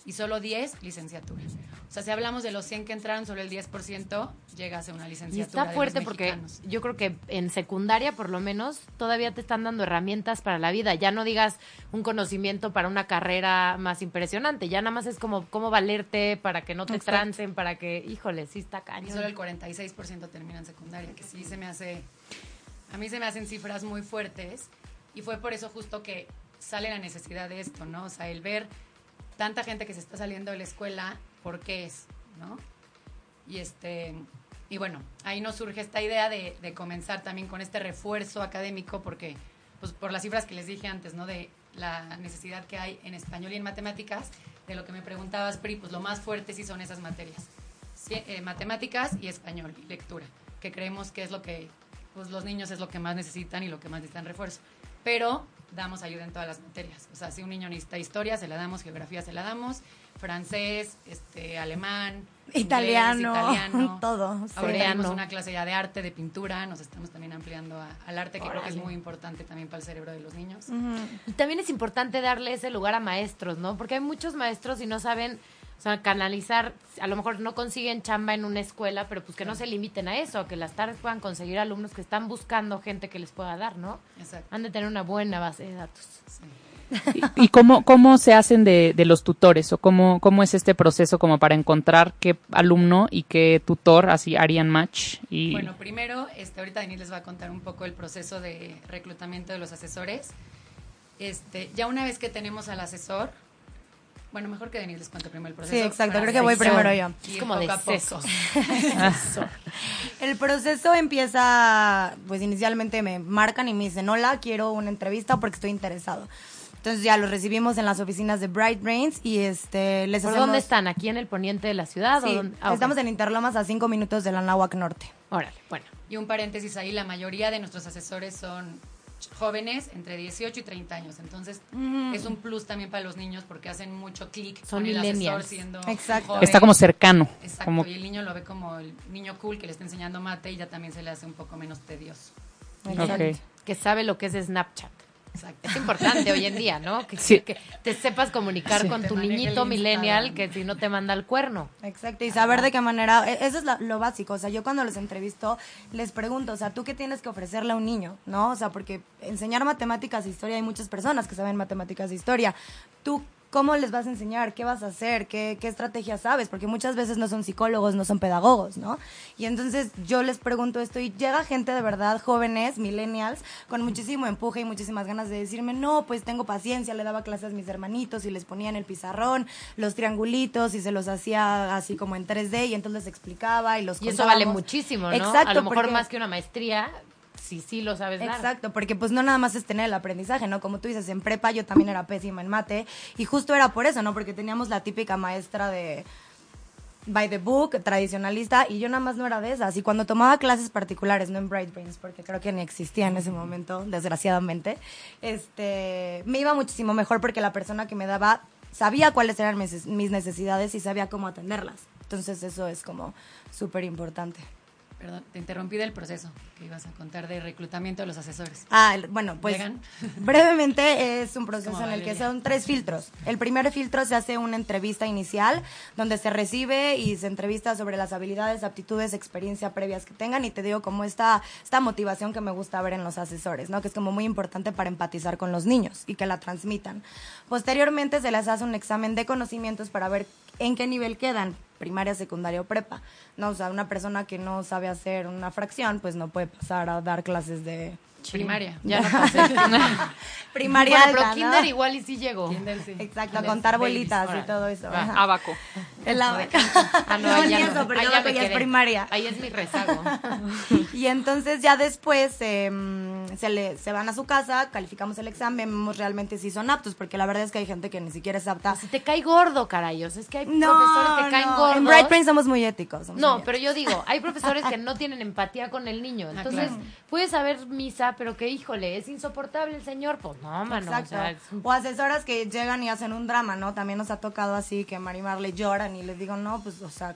[0.05, 1.41] Y solo 10 licenciatura.
[1.89, 4.95] O sea, si hablamos de los 100 que entraron, solo el 10% llega a ser
[4.95, 5.61] una Y licenciatura.
[5.61, 6.35] está de fuerte los porque
[6.67, 10.71] yo creo que en secundaria, por lo menos, todavía te están dando herramientas para la
[10.71, 10.93] vida.
[10.93, 11.55] Ya no digas
[11.93, 14.67] un conocimiento para una carrera más impresionante.
[14.67, 17.11] Ya nada más es como cómo valerte para que no te Exacto.
[17.11, 19.11] trancen, para que, híjole, sí está Y cañón.
[19.13, 22.01] solo el 46% termina en secundaria, que sí se me hace,
[22.91, 24.67] a mí se me hacen cifras muy fuertes
[25.13, 26.27] y fue por eso justo que
[26.59, 28.05] sale la necesidad de esto, ¿no?
[28.05, 28.67] O sea, el ver
[29.37, 32.05] tanta gente que se está saliendo de la escuela, ¿por qué es?
[32.39, 32.57] ¿No?
[33.47, 34.15] Y este,
[34.69, 39.35] y bueno, ahí nos surge esta idea de, comenzar también con este refuerzo académico, porque,
[39.79, 41.25] pues por las cifras que les dije antes, ¿no?
[41.25, 44.31] De la necesidad que hay en español y en matemáticas,
[44.67, 47.47] de lo que me preguntabas, Pri, pues lo más fuerte sí son esas materias.
[48.09, 50.25] Eh, matemáticas y español y lectura,
[50.59, 51.69] que creemos que es lo que
[52.13, 54.59] pues, los niños es lo que más necesitan y lo que más necesitan refuerzo.
[55.03, 57.07] Pero damos ayuda en todas las materias.
[57.11, 59.81] O sea, si un niño necesita historia, se la damos, geografía se la damos,
[60.19, 63.97] francés, este, alemán, inglés, Italiano, italiano.
[64.01, 64.47] todo.
[64.47, 64.53] sí.
[64.55, 65.11] Ahora tenemos Coreano.
[65.11, 68.47] una clase ya de arte, de pintura, nos estamos también ampliando a- al arte, que
[68.47, 70.67] creo que es muy importante también para el cerebro de los niños.
[71.25, 73.75] Y también es importante darle ese lugar a maestros, ¿no?
[73.75, 75.39] Porque hay muchos maestros y no saben,
[75.77, 79.45] o sea, canalizar, a lo mejor no consiguen chamba en una escuela, pero pues que
[79.45, 82.79] no se limiten a eso, a que las tardes puedan conseguir alumnos que están buscando
[82.81, 83.99] gente que les pueda dar, ¿no?
[84.19, 84.47] Exacto.
[84.51, 86.07] Han de tener una buena base de datos.
[86.27, 86.43] sí.
[87.13, 89.73] ¿Y, y cómo, cómo se hacen de, de los tutores?
[89.73, 94.35] ¿O cómo, cómo es este proceso como para encontrar qué alumno y qué tutor así
[94.35, 95.17] harían match?
[95.29, 98.75] Y, Bueno, primero, este, ahorita Denis les va a contar un poco el proceso de
[98.87, 100.29] reclutamiento de los asesores.
[101.19, 103.31] Este, ya una vez que tenemos al asesor,
[104.33, 105.75] bueno, mejor que Denis les cuente primero el proceso.
[105.75, 107.11] Sí, exacto, creo que voy primero yo.
[107.31, 108.25] Es como de sesos.
[110.19, 115.55] El proceso empieza, pues inicialmente me marcan y me dicen, hola, quiero una entrevista porque
[115.55, 116.27] estoy interesado.
[116.77, 120.47] Entonces ya los recibimos en las oficinas de Bright Brains y este les ¿Por hacemos...
[120.47, 120.87] dónde están?
[120.87, 122.23] ¿Aquí en el poniente de la ciudad?
[122.23, 122.57] Sí, o dónde?
[122.59, 125.11] Ah, estamos en Interlomas a cinco minutos del Anáhuac Norte.
[125.29, 125.85] Órale, bueno.
[126.09, 128.81] Y un paréntesis ahí, la mayoría de nuestros asesores son
[129.37, 131.19] jóvenes entre 18 y 30 años.
[131.19, 131.61] Entonces,
[132.13, 135.13] es un plus también para los niños porque hacen mucho clic Son con el asesor
[135.15, 135.45] millennials.
[135.45, 136.27] siendo Exacto.
[136.29, 136.43] joven.
[136.43, 137.27] está como cercano.
[137.41, 140.19] Exacto, como- y el niño lo ve como el niño cool que le está enseñando
[140.21, 142.31] mate y ya también se le hace un poco menos tedioso.
[142.89, 143.13] Exacto.
[143.23, 143.37] Ok.
[143.65, 144.91] Que sabe lo que es Snapchat.
[145.33, 145.67] Exacto.
[145.69, 147.05] Es importante hoy en día, ¿no?
[147.07, 147.41] Que, Sí.
[147.41, 148.87] que te sepas comunicar Sí.
[148.87, 151.69] con tu niñito millennial que si no te manda el cuerno.
[151.81, 154.83] Exacto, y saber de qué manera, e- eso es lo básico, o sea, yo cuando
[154.83, 155.57] los entrevisto
[155.91, 158.17] les pregunto, o sea, ¿tú qué tienes que ofrecerle a un niño?
[158.27, 158.51] ¿No?
[158.51, 162.53] O sea, porque enseñar matemáticas e historia, hay muchas personas que saben matemáticas e historia.
[163.01, 164.55] ¿Tú cómo les vas a enseñar?
[164.55, 165.27] ¿Qué vas a hacer?
[165.27, 166.49] ¿Qué, qué estrategia sabes?
[166.49, 168.97] Porque muchas veces no son psicólogos, no son pedagogos, ¿no?
[169.37, 174.25] Y entonces yo les pregunto esto y llega gente de verdad, jóvenes, millennials, con muchísimo
[174.25, 177.67] empuje y muchísimas ganas de decirme, no, pues tengo paciencia, le daba clases a mis
[177.67, 179.45] hermanitos y les ponía en el pizarrón
[179.77, 183.83] los triangulitos y se los hacía así como en 3D y entonces les explicaba y
[183.85, 185.13] los Y eso vale muchísimo, ¿no?
[185.15, 186.89] Exacto, a lo mejor porque- más que una maestría,
[187.43, 188.21] si sí lo sabes.
[188.21, 190.61] Exacto, porque pues no nada más es tener el aprendizaje, ¿no?
[190.61, 192.85] Como tú dices, en prepa yo también era pésima en mate
[193.17, 194.13] y justo era por eso, ¿no?
[194.13, 196.05] Porque teníamos la típica maestra de
[197.05, 199.75] by the book, tradicionalista, y yo nada más no era de esas.
[199.75, 203.17] Y cuando tomaba clases particulares, no en Bright Brains, porque creo que ni existía en
[203.17, 204.77] ese momento, desgraciadamente,
[205.21, 209.85] este, me iba muchísimo mejor porque la persona que me daba sabía cuáles eran mis,
[209.85, 211.81] mis necesidades y sabía cómo atenderlas.
[212.03, 213.13] Entonces eso es como
[213.51, 214.39] súper importante.
[215.03, 218.65] Perdón, te interrumpí del proceso que ibas a contar de reclutamiento de los asesores.
[218.71, 219.81] Ah, bueno, pues ¿Llegan?
[220.19, 223.09] brevemente es un proceso en el que son tres filtros.
[223.25, 225.61] El primer filtro se hace una entrevista inicial
[225.97, 230.51] donde se recibe y se entrevista sobre las habilidades, aptitudes, experiencia previas que tengan y
[230.51, 233.81] te digo como esta, esta motivación que me gusta ver en los asesores, ¿no?
[233.81, 237.03] Que es como muy importante para empatizar con los niños y que la transmitan.
[237.49, 240.25] Posteriormente se les hace un examen de conocimientos para ver
[240.59, 243.01] en qué nivel quedan primaria, secundaria o prepa.
[243.35, 246.89] No, o sea, una persona que no sabe hacer una fracción, pues no puede pasar
[246.89, 247.97] a dar clases de
[248.31, 248.79] Primaria.
[248.83, 249.39] Ya no pasé.
[250.53, 251.35] primaria Bueno, pero alta, ¿no?
[251.35, 252.49] kinder igual y sí llegó.
[252.49, 252.95] Kinder, sí.
[252.99, 254.87] Exacto, a contar babies, bolitas y todo eso.
[254.91, 255.01] Va.
[255.15, 255.51] Abaco.
[256.05, 256.49] El abaco.
[257.07, 257.85] Ah, no, No, ahí ni ya eso, no.
[257.87, 259.07] porque Ahí abaco me ya es primaria.
[259.09, 260.01] Ahí es mi rezago.
[260.93, 265.27] Y entonces ya después eh, mm, se, le, se van a su casa, calificamos el
[265.27, 268.11] examen, vemos realmente si son aptos, porque la verdad es que hay gente que ni
[268.11, 268.75] siquiera es apta.
[268.75, 270.17] Si te cae gordo, carayos.
[270.17, 271.57] Es que hay No, profesores que caen no.
[271.57, 271.77] gordos.
[271.77, 273.07] En Bright Brain somos muy éticos.
[273.07, 276.27] somos No, muy pero yo digo, hay profesores que no tienen empatía con el niño.
[276.29, 276.83] Ah, Entonces, claro.
[277.09, 280.17] puedes saber misa, pero que, híjole, es insoportable el señor.
[280.19, 280.85] Pues no, mano.
[280.85, 281.05] Exacto.
[281.15, 283.73] O sea, es un- O asesoras que llegan y hacen un drama, ¿no?
[283.73, 286.89] También nos ha tocado así que Marimar le lloran y les digo, no, pues, o
[286.89, 287.15] sea,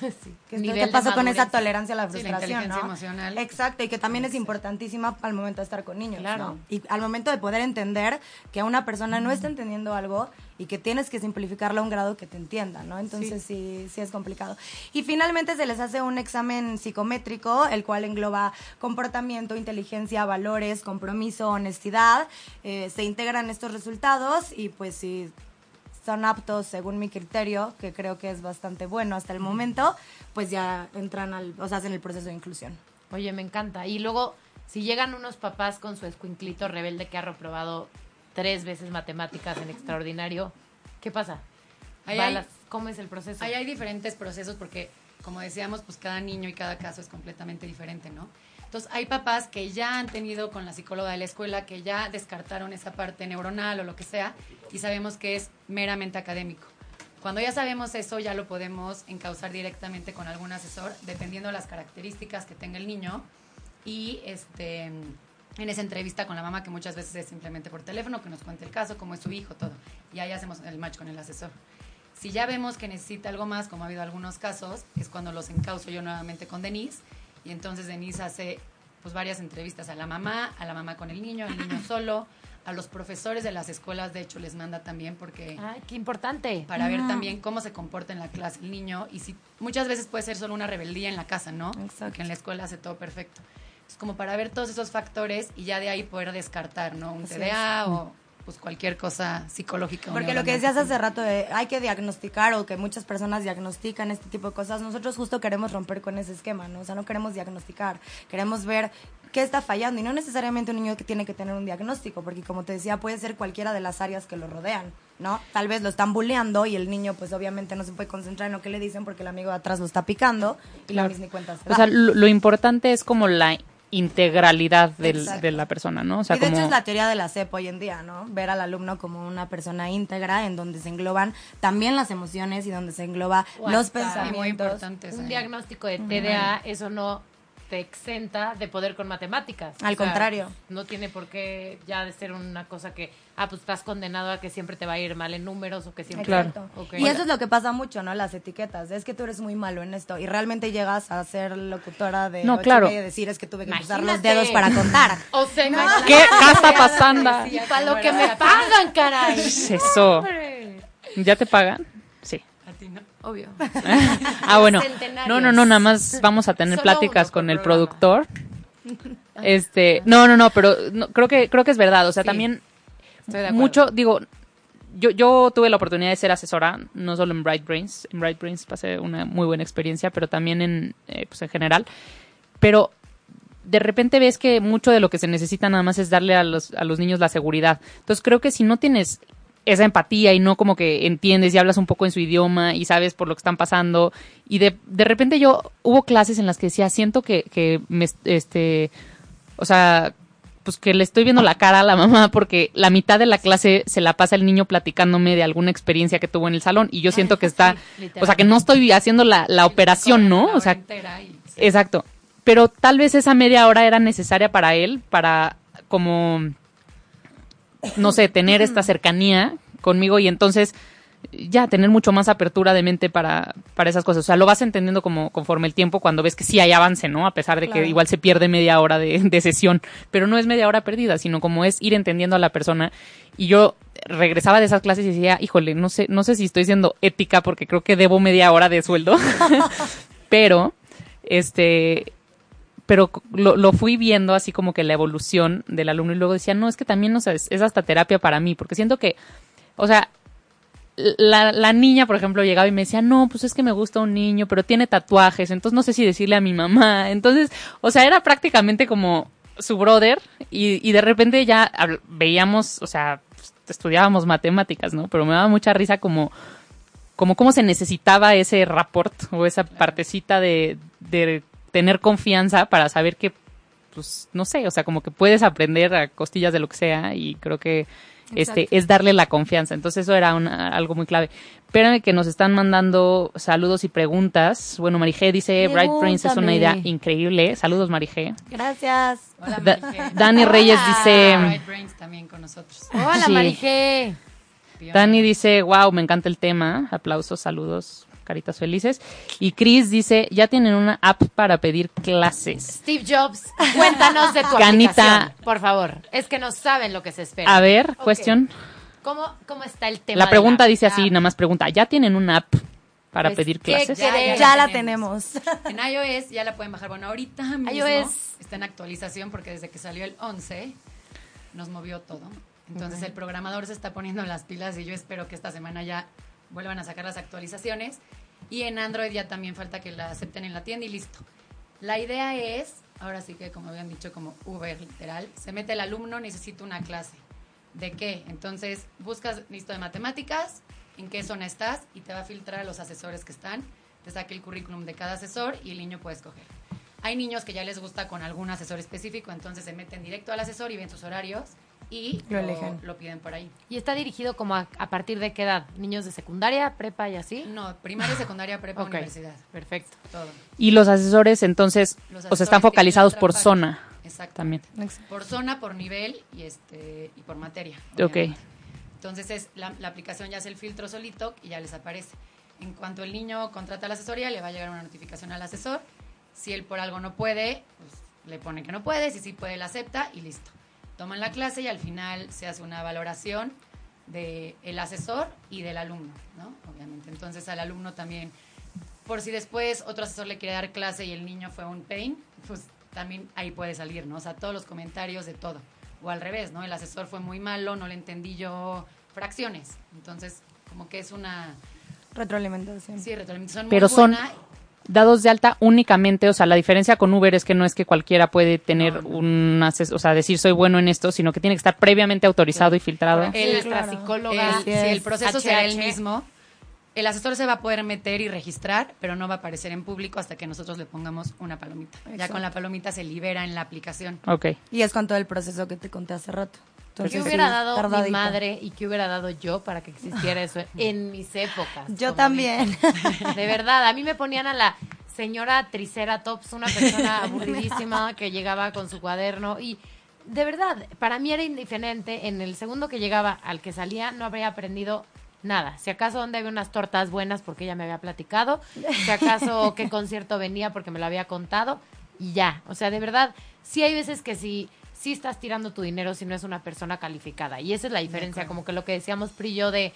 [0.50, 2.86] ¿qué, Nivel qué pasó con esa tolerancia a la Sí, la frustración, inteligencia no?
[2.88, 3.38] emocional.
[3.38, 6.44] Exacto, y que también es importantísima al momento de estar con niños, Claro.
[6.48, 6.58] ¿no?
[6.68, 8.20] Y al momento de poder entender
[8.52, 10.28] que una persona no está entendiendo algo
[10.58, 12.98] y que tienes que simplificarlo a un grado que te entienda, ¿no?
[12.98, 13.88] Entonces sí.
[13.92, 14.56] sí, es complicado.
[14.92, 21.48] Y finalmente se les hace un examen psicométrico, el cual engloba comportamiento, inteligencia, valores, compromiso,
[21.48, 22.28] honestidad.
[22.62, 25.32] Eh, se integran estos resultados y pues si
[26.04, 29.94] son aptos según mi criterio, que creo que es bastante bueno hasta el momento,
[30.34, 32.76] pues ya entran al, o sea, hacen el proceso de inclusión.
[33.12, 33.86] Oye, me encanta.
[33.86, 34.34] Y luego,
[34.66, 37.88] si llegan unos papás con su escuinclito rebelde que ha reprobado
[38.34, 40.52] tres veces matemáticas en extraordinario,
[41.00, 41.38] ¿qué pasa?
[42.06, 43.44] Ahí hay- las- ¿Cómo es el proceso?
[43.44, 44.90] Ahí hay diferentes procesos porque,
[45.22, 48.28] como decíamos, pues cada niño y cada caso es completamente diferente, ¿no?
[48.64, 52.08] Entonces, hay papás que ya han tenido con la psicóloga de la escuela, que ya
[52.08, 54.32] descartaron esa parte neuronal o lo que sea,
[54.72, 56.66] y sabemos que es meramente académico.
[57.20, 61.66] Cuando ya sabemos eso, ya lo podemos encauzar directamente con algún asesor, dependiendo de las
[61.66, 63.22] características que tenga el niño.
[63.84, 68.22] Y este, en esa entrevista con la mamá, que muchas veces es simplemente por teléfono,
[68.22, 69.70] que nos cuente el caso, cómo es su hijo, todo.
[70.12, 71.50] Y ahí hacemos el match con el asesor.
[72.18, 75.48] Si ya vemos que necesita algo más, como ha habido algunos casos, es cuando los
[75.50, 76.98] encauzo yo nuevamente con Denise.
[77.44, 78.58] Y entonces Denise hace
[79.02, 82.26] pues varias entrevistas a la mamá, a la mamá con el niño, al niño solo,
[82.64, 86.64] a los profesores de las escuelas, de hecho les manda también porque Ay, qué importante.
[86.68, 90.06] para ver también cómo se comporta en la clase el niño y si muchas veces
[90.06, 91.72] puede ser solo una rebeldía en la casa, ¿no?
[91.82, 92.14] Exacto.
[92.16, 93.40] Que en la escuela hace todo perfecto.
[93.88, 97.12] Es como para ver todos esos factores y ya de ahí poder descartar, ¿no?
[97.12, 98.12] Un Así TDA o
[98.44, 100.12] pues cualquier cosa psicológica.
[100.12, 104.10] Porque lo que decías hace rato de hay que diagnosticar o que muchas personas diagnostican
[104.10, 106.80] este tipo de cosas, nosotros justo queremos romper con ese esquema, ¿no?
[106.80, 108.00] O sea, no queremos diagnosticar,
[108.30, 108.90] queremos ver
[109.30, 112.42] qué está fallando y no necesariamente un niño que tiene que tener un diagnóstico, porque
[112.42, 115.40] como te decía, puede ser cualquiera de las áreas que lo rodean, ¿no?
[115.54, 118.52] Tal vez lo están bulleando y el niño pues obviamente no se puede concentrar en
[118.52, 121.08] lo que le dicen porque el amigo de atrás lo está picando y la Claro.
[121.10, 121.76] misma cuenta se O da.
[121.76, 123.56] sea, lo, lo importante es como la
[123.92, 126.20] integralidad del- de la persona, ¿no?
[126.20, 126.56] O sea, y de como...
[126.56, 128.24] hecho es la teoría de la CEP hoy en día, ¿no?
[128.28, 132.70] Ver al alumno como una persona íntegra en donde se engloban también las emociones y
[132.70, 134.38] donde se engloba O los pensamientos.
[134.38, 135.10] muy importante.
[135.14, 137.22] Un diagnóstico de TDA, eso no
[137.72, 139.74] te exenta de poder con matemáticas.
[139.82, 140.50] Al contrario.
[140.68, 144.40] No tiene por qué ya de ser una cosa que, ah, pues estás condenado a
[144.40, 146.30] que siempre te va a ir mal en números o que siempre...
[146.30, 146.68] Exacto.
[146.76, 146.92] Ok.
[146.98, 148.14] Y eso es lo que pasa mucho, ¿no?
[148.14, 148.90] Las etiquetas.
[148.90, 150.18] Es que tú eres muy malo en esto.
[150.18, 152.90] Y realmente llegas a ser locutora de No, claro.
[152.90, 154.28] y decir es que tuve que cruzar los Imagínate.
[154.28, 155.16] dedos para contar.
[155.30, 156.06] O sea, imagínate.
[156.08, 156.20] ¿Qué
[156.52, 157.30] está pasando?
[157.46, 159.36] Y para lo que me pagan, caray.
[159.36, 160.18] ¿Qué es eso?
[160.18, 160.78] Hombre.
[161.16, 161.86] ¿Ya te pagan?
[162.20, 162.44] Sí.
[162.68, 163.00] A ti, ¿no?
[163.22, 163.48] Obvio.
[164.46, 164.80] Ah, bueno.
[165.28, 167.86] No, no, no, nada más vamos a tener Solo pláticas con el programa.
[167.86, 168.26] productor.
[169.42, 172.26] Este, no, no, no, pero no, creo que creo que es verdad, o sea, Sí,
[172.26, 172.60] también
[173.20, 173.54] Estoy de acuerdo.
[173.60, 174.20] mucho, digo,
[174.98, 178.38] yo, yo tuve la oportunidad de ser asesora, no solo en Bright Brains, en Bright
[178.38, 181.86] Brains pasé una muy buena experiencia, pero también en, eh, pues en general.
[182.60, 182.90] Pero
[183.64, 186.44] de repente ves que mucho de lo que se necesita nada más es darle a
[186.44, 187.80] los, a los niños la seguridad.
[188.00, 189.20] Entonces creo que si no tienes
[189.64, 192.84] esa empatía y no como que entiendes y hablas un poco en su idioma y
[192.84, 194.12] sabes por lo que están pasando.
[194.48, 198.08] Y de, de repente yo hubo clases en las que decía siento que, que me
[198.24, 198.90] este
[199.56, 200.14] o sea
[200.64, 203.38] pues que le estoy viendo la cara a la mamá porque la mitad de la
[203.38, 206.88] clase se la pasa el niño platicándome de alguna experiencia que tuvo en el salón
[206.92, 207.74] y yo siento que está
[208.20, 210.78] o sea que no estoy haciendo la, la operación no La o sea
[211.56, 212.04] Exacto.
[212.44, 215.56] Pero tal vez esa media hora era necesaria para él, para
[215.88, 216.50] como,
[217.96, 220.74] no sé, tener esta cercanía conmigo y entonces
[221.30, 224.20] ya tener mucho más apertura de mente para, para esas cosas.
[224.20, 227.08] O sea, lo vas entendiendo como conforme el tiempo cuando ves que sí hay avance,
[227.08, 227.26] ¿no?
[227.26, 229.82] A pesar de que igual se pierde media hora de, de sesión.
[230.10, 232.92] Pero no es media hora perdida, sino como es ir entendiendo a la persona.
[233.36, 236.64] Y yo regresaba de esas clases y decía, híjole, no sé, no sé si estoy
[236.64, 239.16] siendo ética porque creo que debo media hora de sueldo.
[240.28, 240.74] pero,
[241.22, 242.12] este,
[242.92, 246.52] pero lo, lo fui viendo así como que la evolución del alumno y luego decía,
[246.52, 249.16] no, es que también, o sea, es, es hasta terapia para mí, porque siento que,
[249.76, 250.10] o sea,
[250.96, 254.00] la, la niña, por ejemplo, llegaba y me decía, no, pues es que me gusta
[254.00, 257.10] un niño, pero tiene tatuajes, entonces no sé si decirle a mi mamá.
[257.10, 257.50] Entonces,
[257.80, 261.72] o sea, era prácticamente como su brother y, y de repente ya
[262.08, 263.22] veíamos, o sea,
[263.68, 265.08] estudiábamos matemáticas, ¿no?
[265.08, 266.30] Pero me daba mucha risa como,
[267.16, 270.76] como cómo se necesitaba ese rapport o esa partecita de
[271.72, 273.32] tener confianza para saber que
[273.94, 277.14] pues, no sé, o sea, como que puedes aprender a costillas de lo que sea
[277.14, 277.86] y creo que
[278.34, 279.74] este es darle la confianza.
[279.74, 281.28] Entonces eso era una, algo muy clave.
[281.66, 284.76] Espérame que nos están mandando saludos y preguntas.
[284.78, 287.54] Bueno, Marije dice, Bright Prince es una idea increíble.
[287.56, 288.34] Saludos, Marije.
[288.48, 289.20] Gracias.
[289.38, 290.04] Hola, Da- Marije.
[290.14, 292.88] Dani Reyes dice, Bright Brains también con nosotros.
[292.94, 293.32] Hola, Sí.
[293.32, 294.14] Marije.
[294.94, 296.88] Dani dice, wow, me encanta el tema.
[296.90, 299.00] Aplausos, saludos, caritas felices.
[299.40, 302.64] Y Chris dice, ya tienen una app para pedir clases.
[302.82, 303.42] Steve Jobs,
[303.76, 305.16] cuéntanos de tu Canita.
[305.16, 306.02] aplicación, por favor.
[306.12, 307.54] Es que no saben lo que se espera.
[307.54, 307.96] A ver, Ok.
[308.04, 308.48] cuestión.
[309.02, 310.18] ¿Cómo, ¿Cómo está el tema?
[310.18, 310.70] La pregunta app?
[310.70, 312.54] dice así, nada más pregunta, ¿ya tienen una app
[313.10, 313.98] para Pues, pedir ¿qué clases?
[313.98, 314.38] crees?
[314.38, 315.24] Ya la tenemos.
[315.32, 315.66] tenemos.
[315.66, 316.88] En iOS ya la pueden bajar.
[316.88, 318.36] Bueno, ahorita mismo iOS.
[318.40, 320.72] está en actualización porque desde que salió el 11
[321.52, 322.22] nos movió todo.
[322.68, 326.06] Entonces el programador se está poniendo las pilas y yo espero que esta semana ya
[326.50, 327.98] vuelvan a sacar las actualizaciones.
[328.52, 331.20] Y en Android ya también falta que la acepten en la tienda y listo.
[331.80, 335.80] La idea es, ahora sí que como habían dicho como Uber literal, se mete el
[335.80, 337.16] alumno, necesita una clase.
[337.72, 338.24] ¿De qué?
[338.28, 340.60] Entonces buscas listo de matemáticas,
[340.98, 343.64] en qué zona estás y te va a filtrar a los asesores que están,
[344.04, 346.44] te saca el currículum de cada asesor y el niño puede escoger.
[347.00, 350.40] Hay niños que ya les gusta con algún asesor específico, entonces se meten directo al
[350.40, 351.52] asesor y ven sus horarios
[351.92, 352.78] y Lo lo, eligen.
[352.82, 353.50] lo piden por ahí.
[353.68, 355.66] ¿Y está dirigido como a, a partir de qué edad?
[355.76, 357.44] ¿Niños de secundaria, prepa y así?
[357.46, 359.96] No, primaria, secundaria, prepa, Ok, universidad, Perfecto.
[360.10, 360.26] todo.
[360.56, 363.42] Y los asesores, entonces, Los o sea, asesores están focalizados por parte.
[363.42, 364.36] zona Exacto.
[364.36, 364.62] también.
[365.10, 367.76] Por zona, por nivel y este y por materia.
[367.94, 368.10] Ok.
[368.10, 368.40] obviamente.
[368.94, 372.16] Entonces es la, la aplicación ya hace el filtro solito y ya les aparece.
[372.60, 375.80] En cuanto el niño contrata la asesoría, le va a llegar una notificación al asesor.
[376.32, 379.10] Si él por algo no puede, pues le pone que no puede.
[379.10, 380.50] Si sí puede, la acepta y listo.
[380.96, 383.52] Toman la clase y al final se hace una valoración
[384.06, 386.52] del el asesor y del alumno, ¿no?
[386.70, 387.10] Obviamente.
[387.10, 388.32] Entonces al alumno también
[389.06, 392.16] por si después otro asesor le quiere dar clase y el niño fue un pain,
[392.46, 394.16] pues también ahí puede salir, ¿no?
[394.16, 395.60] O sea, todos los comentarios de todo.
[396.02, 396.62] O al revés, ¿no?
[396.62, 399.76] El asesor fue muy malo, no le entendí yo fracciones.
[399.94, 401.54] Entonces, como que es una...
[402.14, 403.00] Retroalimentación.
[403.00, 404.32] Sí, retroalimentación muy son buena.
[404.88, 407.84] Dados de alta únicamente, o sea, la diferencia con Uber es que no es que
[407.86, 411.54] cualquiera puede tener un asesor, o sea, decir soy bueno en esto, sino que tiene
[411.54, 413.30] que estar previamente autorizado y filtrado.
[413.32, 413.92] El- nuestra claro.
[413.92, 414.60] psicóloga.
[414.66, 414.84] Es.
[414.84, 416.22] el proceso será el mismo.
[416.94, 419.82] El asesor se va a poder meter y registrar, pero no va a aparecer en
[419.82, 421.98] público hasta que nosotros le pongamos una palomita.
[422.18, 424.18] Ya con la palomita se libera en la aplicación.
[424.26, 424.48] Ok.
[424.70, 426.58] Y es con todo el proceso que te conté hace rato.
[426.92, 430.42] Entonces, ¿Qué sí, hubiera dado mi madre y qué hubiera dado yo para que existiera
[430.42, 431.86] eso en mis épocas?
[431.88, 432.76] Yo también.
[433.34, 434.76] De verdad, a mí me ponían a la
[435.16, 439.78] señora Triceratops, una persona aburridísima que llegaba con su cuaderno y
[440.26, 442.28] de verdad, para mí era indiferente.
[442.28, 445.06] En el segundo que llegaba al que salía no habría aprendido
[445.42, 445.78] nada.
[445.78, 449.88] Si acaso donde había unas tortas buenas porque ella me había platicado, si acaso qué
[449.88, 451.80] concierto venía porque me lo había contado
[452.18, 452.62] y ya.
[452.68, 454.68] O sea, de verdad, sí hay veces que sí,
[455.02, 457.60] sí estás tirando tu dinero si no es una persona calificada.
[457.60, 459.92] Y esa es la diferencia, como que lo que decíamos Pri y yo de,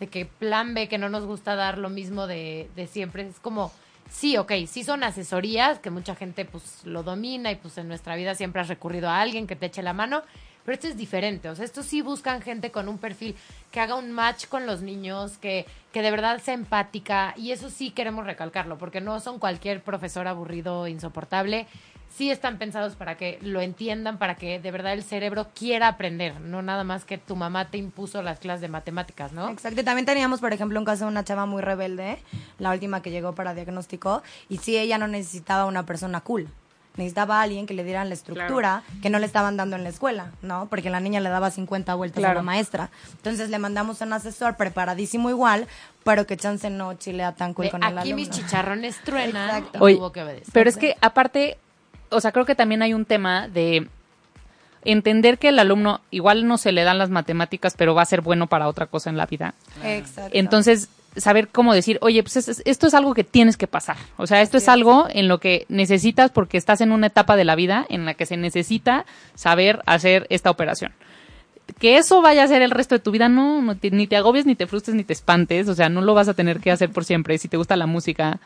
[0.00, 3.38] de que plan B, que no nos gusta dar lo mismo de, de siempre, es
[3.38, 3.70] como...
[4.10, 8.16] Sí, ok, sí son asesorías, que mucha gente pues lo domina y pues en nuestra
[8.16, 10.22] vida siempre has recurrido a alguien que te eche la mano,
[10.64, 13.36] pero esto es diferente, o sea, esto sí buscan gente con un perfil
[13.70, 17.68] que haga un match con los niños, que, que de verdad sea empática y eso
[17.68, 21.66] sí queremos recalcarlo, porque no son cualquier profesor aburrido, insoportable,
[22.16, 26.40] sí están pensados para que lo entiendan, para que de verdad el cerebro quiera aprender,
[26.40, 29.48] no nada más que tu mamá te impuso las clases de matemáticas, ¿no?
[29.48, 32.18] Exacto, y también teníamos, por ejemplo, un caso de una chava muy rebelde,
[32.58, 36.48] la última que llegó para diagnóstico, y sí, ella no necesitaba una persona cool.
[36.96, 39.88] Necesitaba a alguien que le dieran la estructura que no le estaban dando en la
[39.88, 40.66] escuela, ¿no?
[40.68, 42.40] Porque la niña le daba 50 vueltas a Claro.
[42.40, 42.90] la maestra.
[43.12, 45.68] Entonces le mandamos a un asesor preparadísimo igual,
[46.02, 48.16] pero que chance no chilea tan cool De con el aquí alumno.
[48.16, 49.78] mis chicharrones truenan Exacto.
[49.78, 50.48] y Oye, tuvo que obedecer.
[50.52, 51.56] Pero es que aparte,
[52.10, 53.88] o sea, creo que también hay un tema de
[54.84, 58.20] entender que el alumno igual no se le dan las matemáticas, pero va a ser
[58.20, 59.54] bueno para otra cosa en la vida.
[59.84, 60.30] Exacto.
[60.38, 63.96] Entonces, saber cómo decir, oye, pues es- es- esto es algo que tienes que pasar.
[64.16, 67.44] O sea, esto es algo en lo que necesitas porque estás en una etapa de
[67.44, 70.92] la vida en la que se necesita saber hacer esta operación.
[71.80, 74.16] Que eso vaya a ser el resto de tu vida, no, no te- ni te
[74.16, 75.68] agobies, ni te frustres, ni te espantes.
[75.68, 77.36] O sea, no lo vas a tener que hacer por siempre.
[77.36, 78.38] Si te gusta la música,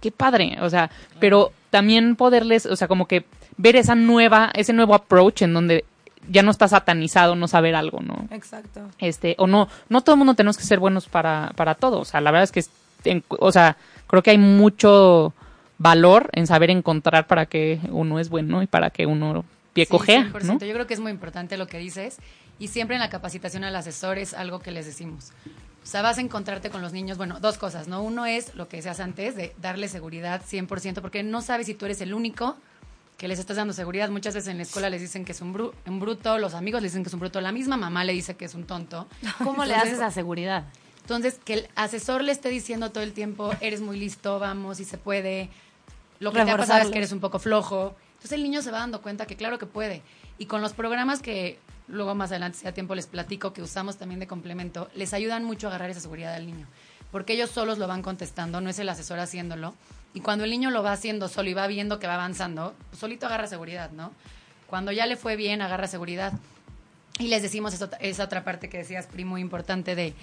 [0.00, 0.56] qué padre.
[0.60, 3.24] O sea, pero también poderles, o sea, como que
[3.56, 5.84] ver esa nueva, ese nuevo approach en donde
[6.28, 8.26] ya no está satanizado no saber algo, ¿no?
[8.30, 8.80] Exacto.
[8.98, 12.04] este o no no todo el mundo tenemos que ser buenos para para todo o
[12.04, 12.62] sea la verdad es que
[13.10, 15.32] en- o sea creo que hay mucho
[15.78, 19.90] valor en saber encontrar para que uno es bueno y para que uno pie Sí,
[19.90, 20.42] cojea 100%.
[20.44, 20.58] ¿no?
[20.66, 22.18] Yo creo que es muy importante lo que dices
[22.58, 25.32] y siempre en la capacitación al asesor es algo que les decimos.
[25.82, 28.02] O sea, vas a encontrarte con los niños, bueno, dos cosas, ¿no?
[28.02, 31.86] Uno es lo que decías antes, de darle seguridad 100%, porque no sabes si tú
[31.86, 32.56] eres el único
[33.16, 34.08] que les estás dando seguridad.
[34.10, 36.82] Muchas veces en la escuela les dicen que es un, bru- un bruto, los amigos
[36.82, 39.08] les dicen que es un bruto, la misma mamá le dice que es un tonto.
[39.44, 40.64] ¿Cómo le haces a seguridad?
[41.02, 44.84] Entonces, que el asesor le esté diciendo todo el tiempo, eres muy listo, vamos, y
[44.84, 45.48] se puede.
[46.18, 47.96] Lo que te ha pasado es que eres un poco flojo.
[48.12, 50.02] Entonces el niño se va dando cuenta que claro que puede.
[50.38, 51.58] Y con los programas que
[51.90, 55.44] luego más adelante, si a tiempo les platico, que usamos también de complemento, les ayudan
[55.44, 56.66] mucho a agarrar esa seguridad al niño.
[57.12, 59.74] Porque ellos solos lo van contestando, no es el asesor haciéndolo.
[60.14, 63.00] Y cuando el niño lo va haciendo solo y va viendo que va avanzando, pues
[63.00, 64.12] solito agarra seguridad, ¿no?
[64.66, 66.32] Cuando ya le fue bien, agarra seguridad.
[67.18, 70.14] Y les decimos eso- esa otra parte que decías, Pri, muy importante de,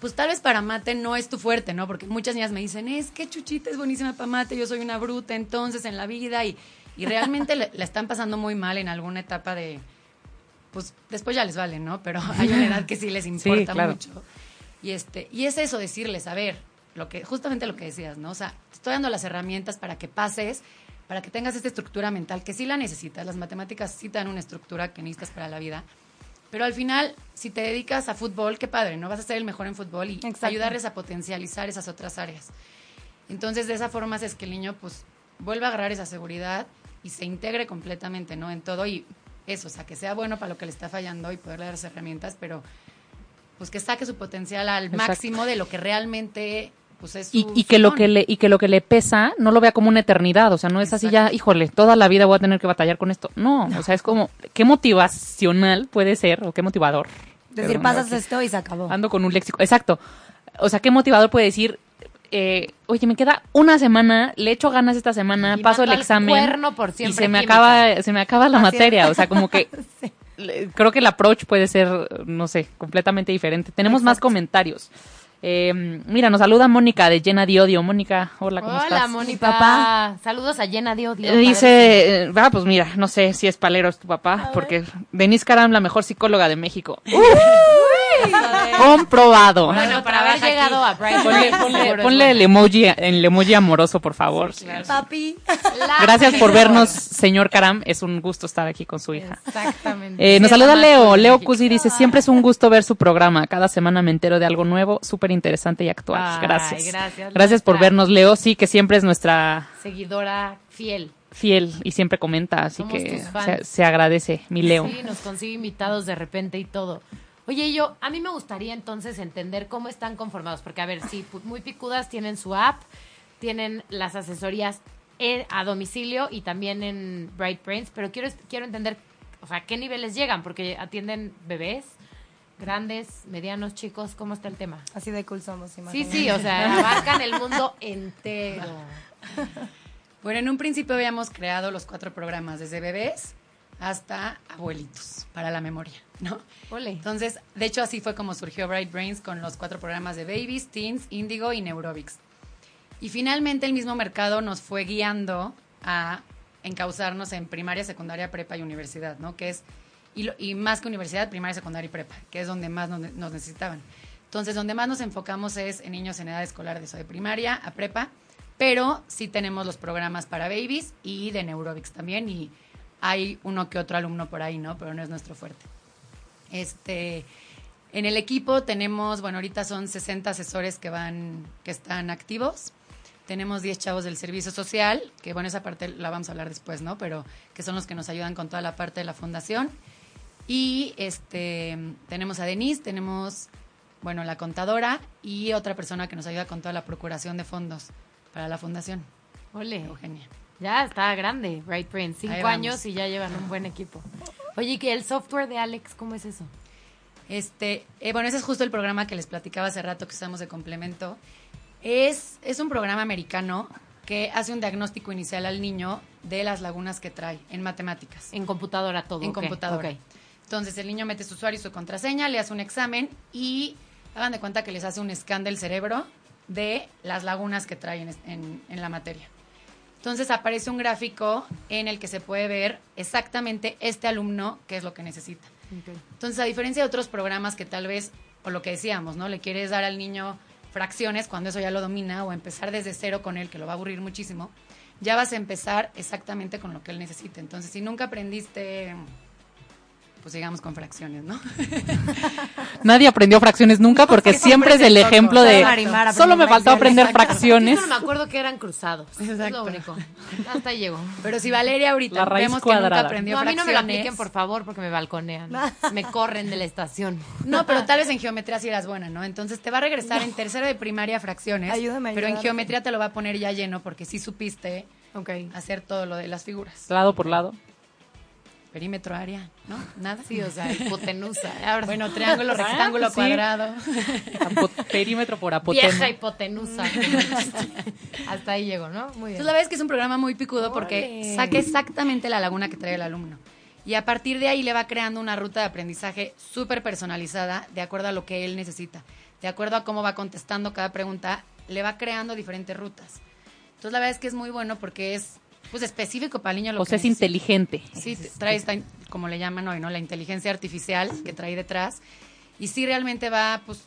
[0.00, 1.86] pues tal vez para mate no es tu fuerte, ¿no?
[1.86, 4.98] Porque muchas niñas me dicen, es que Chuchita es buenísima para mate, yo soy una
[4.98, 6.56] bruta entonces en la vida y,
[6.96, 9.80] y realmente le- la están pasando muy mal en alguna etapa de,
[10.76, 12.02] pues después ya les vale, ¿no?
[12.02, 13.92] Pero hay una edad que sí les importa claro.
[13.92, 14.10] mucho.
[14.82, 16.58] Y, este, y es eso, decirles, a ver,
[16.94, 18.32] lo que, justamente lo que decías, ¿no?
[18.32, 20.60] O sea, te estoy dando las herramientas para que pases,
[21.08, 24.28] para que tengas esta estructura mental, que sí la necesitas, las matemáticas sí te dan
[24.28, 25.82] una estructura que necesitas para la vida,
[26.50, 29.08] pero al final, si te dedicas a fútbol, qué padre, ¿no?
[29.08, 30.44] Vas a ser el mejor en fútbol y Exacto.
[30.44, 32.48] ayudarles a potencializar esas otras áreas.
[33.30, 35.04] Entonces, de esa forma es que el niño, pues,
[35.38, 36.66] vuelva a agarrar esa seguridad
[37.02, 38.50] y se integre completamente, ¿no?
[38.50, 39.06] En todo y
[39.46, 41.74] eso, o sea, que sea bueno para lo que le está fallando y poderle dar
[41.74, 42.62] las herramientas, pero
[43.58, 45.08] pues que saque su potencial al Exacto.
[45.12, 47.98] máximo de lo que realmente pues es Y, su- y que su lo don.
[47.98, 50.58] que le y que lo que le pesa no lo vea como una eternidad, o
[50.58, 53.10] sea, no es así ya, híjole, toda la vida voy a tener que batallar con
[53.10, 53.30] esto.
[53.36, 57.06] No, o sea, es como qué motivacional puede ser o qué motivador.
[57.50, 58.90] Decir, pasas esto y se acabó.
[58.90, 59.98] Ando con un léxico, exacto.
[60.58, 61.78] O sea, qué motivador puede decir,
[62.30, 66.60] eh, oye, me queda una semana, le echo ganas esta semana, Y paso el examen
[66.76, 67.54] por y se me química.
[67.54, 68.72] acaba, se me acaba la Así es.
[68.72, 69.68] materia, o sea, como que
[70.00, 70.12] Sí.
[70.74, 71.88] creo que el approach puede ser,
[72.26, 73.72] no sé, completamente diferente.
[73.74, 74.90] Tenemos más comentarios.
[75.42, 77.82] Eh, mira, nos saluda Mónica de Llena de Odio.
[77.82, 79.10] Mónica, hola, ¿cómo Hola, estás?
[79.10, 79.46] Mónica.
[79.46, 80.16] Mi papá.
[80.24, 81.30] Saludos a Llena de Odio.
[81.30, 84.84] Eh, Dice, eh, ah, pues mira, no sé si es palero es tu papá, porque
[85.12, 87.00] Denise Karam, la mejor psicóloga de México.
[88.78, 89.66] Comprobado.
[89.72, 94.52] Bueno, para haber llegado a Bright Ponle, el emoji, el emoji amoroso, por favor.
[94.86, 95.36] Papi.
[95.78, 97.82] La Gracias por vernos, señor Karam.
[97.86, 99.38] Es un gusto estar aquí con su hija.
[99.46, 100.36] Exactamente.
[100.36, 101.12] Eh, nos saluda Leo.
[101.12, 101.40] de Leo.
[101.40, 103.46] Cusi dice, siempre es un gusto ver su programa.
[103.46, 106.22] Cada semana me entero de algo nuevo, súper interesante y actual.
[106.24, 106.86] Ay, gracias.
[106.92, 108.36] gracias, Gracias por vernos, Leo.
[108.36, 111.10] Sí, que siempre es nuestra Seguidora fiel.
[111.32, 114.86] fiel y siempre comenta, así Somos que se, se agradece, mi Leo.
[114.88, 117.02] Sí, nos consigue invitados de repente y todo.
[117.46, 121.24] Oye, yo, a mí me gustaría entonces entender cómo están conformados, porque a ver, sí,
[121.44, 122.82] muy picudas tienen su app,
[123.38, 124.80] tienen las asesorías
[125.18, 128.96] en- a domicilio y también en Bright Brains, pero quiero, quiero entender,
[129.40, 131.84] o sea, qué niveles llegan, porque atienden bebés,
[132.58, 134.82] grandes, medianos, chicos, ¿cómo está el tema?
[134.94, 136.10] Así de cool somos, Sí, imagínate.
[136.16, 138.64] sí, o sea, abarcan el mundo entero.
[140.22, 143.34] Bueno, en un principio habíamos creado los cuatro programas, desde bebés
[143.78, 146.38] hasta abuelitos, para la memoria, ¿no?
[146.70, 146.90] Ole.
[146.90, 150.68] Entonces, de hecho, así fue como surgió Bright Brains con los cuatro programas de Babies,
[150.68, 152.16] Teens, Indigo y Neurobics.
[153.00, 156.22] Y finalmente el mismo mercado nos fue guiando a
[156.62, 159.36] encauzarnos en primaria, secundaria, prepa y universidad, ¿no?
[159.36, 159.62] Que es,
[160.14, 163.00] y, lo- y más que universidad, primaria, secundaria y prepa, que es donde más nos,
[163.12, 163.80] nos necesitaban.
[164.24, 167.54] Entonces, donde más nos enfocamos es en niños en edad escolar, de eso de primaria
[167.54, 168.08] a prepa,
[168.58, 172.50] pero sí tenemos los programas para babies y de Neurobics también, y
[173.02, 174.78] hay uno que otro alumno por ahí, ¿no?
[174.78, 175.64] Pero no es nuestro fuerte.
[176.50, 177.24] Este,
[177.92, 182.72] en el equipo tenemos, bueno, ahorita son 60 asesores que van, que están activos.
[183.26, 186.82] Tenemos 10 chavos del servicio social, que bueno, esa parte la vamos a hablar después,
[186.82, 186.96] ¿no?
[186.98, 189.70] Pero que son los que nos ayudan con toda la parte de la fundación.
[190.46, 191.76] Y este,
[192.08, 193.48] tenemos a Denise, tenemos,
[194.02, 197.88] bueno, la contadora y otra persona que nos ayuda con toda la procuración de fondos
[198.32, 199.02] para la fundación,
[199.54, 199.84] Ole.
[199.84, 200.28] Eugenia.
[200.60, 202.18] Ya está grande, Bright Brains.
[202.20, 204.02] Cinco años y ya llevan un buen equipo.
[204.56, 206.44] Oye, ¿y que el software de Alex, cómo es eso?
[207.28, 210.40] Este, eh, bueno, ese es justo el programa que les platicaba hace rato que usamos
[210.40, 211.16] de complemento.
[211.82, 213.68] Es, es un programa americano
[214.06, 218.28] que hace un diagnóstico inicial al niño de las lagunas que trae en matemáticas.
[218.32, 219.22] En computadora todo.
[219.22, 219.90] en computadora.
[219.90, 219.96] ok.
[220.44, 223.76] Entonces el niño mete su usuario y su contraseña, le hace un examen y
[224.14, 226.06] hagan de cuenta que les hace un scan del cerebro
[226.46, 229.28] de las lagunas que trae en, en- en la materia.
[230.06, 234.84] Entonces aparece un gráfico en el que se puede ver exactamente este alumno qué es
[234.84, 235.44] lo que necesita.
[236.12, 238.12] Entonces, a diferencia de otros programas que tal vez,
[238.44, 239.28] o lo que decíamos, ¿no?
[239.28, 240.38] Le quieres dar al niño
[240.70, 243.72] fracciones cuando eso ya lo domina o empezar desde cero con él, que lo va
[243.72, 244.52] a aburrir muchísimo,
[245.00, 247.40] ya vas a empezar exactamente con lo que él necesite.
[247.40, 248.94] Entonces, si nunca aprendiste,
[250.26, 251.38] pues sigamos con fracciones, ¿no?
[252.82, 255.62] Nadie aprendió fracciones nunca porque siempre es el ejemplo de
[256.12, 257.22] solo me faltó fracciones, aprender exacto.
[257.22, 257.78] Yo fracciones.
[257.78, 259.08] solo me acuerdo que eran cruzados.
[259.20, 259.58] Es Exacto.
[259.58, 259.96] lo único.
[260.52, 260.98] Hasta ahí llegó.
[261.22, 263.02] Pero si Valeria ahorita vemos que nunca cuadrada.
[263.06, 263.98] aprendió No, a mí no me lo fracciones.
[263.98, 265.48] apliquen, por favor, porque me balconean.
[265.92, 267.20] Me corren de la estación.
[267.44, 269.22] No, pero tal vez en geometría sí eras buena, ¿no?
[269.22, 271.70] Entonces te va a regresar en tercero de primaria fracciones.
[271.72, 274.86] Ayúdame Pero en geometría te lo va a poner ya lleno porque sí supiste
[275.54, 276.90] hacer todo lo de las figuras.
[276.90, 277.54] Lado por lado.
[278.76, 279.78] Perímetro, área, ¿no?
[279.96, 280.22] Nada.
[280.28, 281.50] Sí, o sea, hipotenusa.
[281.66, 283.14] Ahora Bueno, triángulo, rectángulo, sí.
[283.14, 283.74] cuadrado.
[284.40, 286.08] Apo- perímetro por vieja apotema.
[286.10, 286.84] hipotenusa.
[288.28, 289.06] Hasta ahí llegó, ¿no?
[289.14, 289.40] Muy bien.
[289.40, 292.68] Entonces la verdad es que es un programa muy picudo porque saca exactamente la laguna
[292.68, 293.38] que trae el alumno.
[293.86, 297.80] Y a partir de ahí le va creando una ruta de aprendizaje súper personalizada de
[297.80, 299.04] acuerdo a lo que él necesita.
[299.40, 303.20] De acuerdo a cómo va contestando cada pregunta, le va creando diferentes rutas.
[303.76, 305.36] Entonces la verdad es que es muy bueno porque es
[305.70, 307.24] pues específico para el niño lo O que sea, es necesita.
[307.26, 307.82] inteligente.
[307.94, 308.74] Sí, trae esta,
[309.10, 309.90] como le llaman hoy, ¿no?
[309.90, 312.00] La inteligencia artificial que trae detrás.
[312.58, 313.84] Y sí realmente va, pues,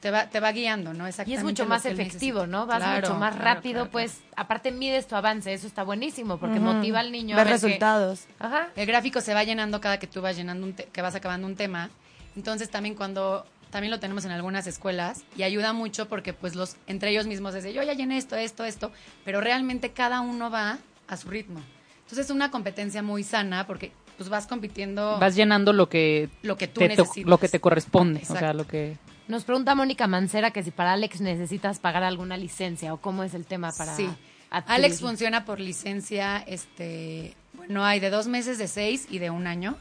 [0.00, 1.06] te va, te va guiando, ¿no?
[1.08, 2.46] Y es mucho más que efectivo, necesita.
[2.46, 2.66] ¿no?
[2.66, 6.38] Vas Claro, mucho más claro, rápido, claro, pues aparte mides tu avance, eso está buenísimo
[6.38, 8.24] porque motiva al niño a Ver ver que- resultados.
[8.38, 8.68] Ajá.
[8.76, 11.46] El gráfico se va llenando cada que tú vas llenando un te- que vas acabando
[11.46, 11.90] un tema.
[12.36, 16.76] Entonces también cuando también lo tenemos en algunas escuelas y ayuda mucho porque pues los
[16.86, 18.92] entre ellos mismos dicen, yo ya llené esto, esto, esto,
[19.24, 20.78] pero realmente cada uno va
[21.08, 21.60] a su ritmo.
[21.98, 26.56] Entonces es una competencia muy sana porque pues vas compitiendo Vas llenando lo que lo
[26.56, 27.28] que tú te, necesitas.
[27.28, 28.22] lo que te corresponde.
[28.28, 28.96] O sea, lo que.
[29.28, 33.34] Nos pregunta Mónica Mancera que si para Alex necesitas pagar alguna licencia o cómo es
[33.34, 34.08] el tema para Sí.
[34.50, 34.74] adquirir.
[34.84, 39.46] Alex funciona por licencia, este, bueno, hay de dos meses, de seis y de un
[39.48, 39.76] año.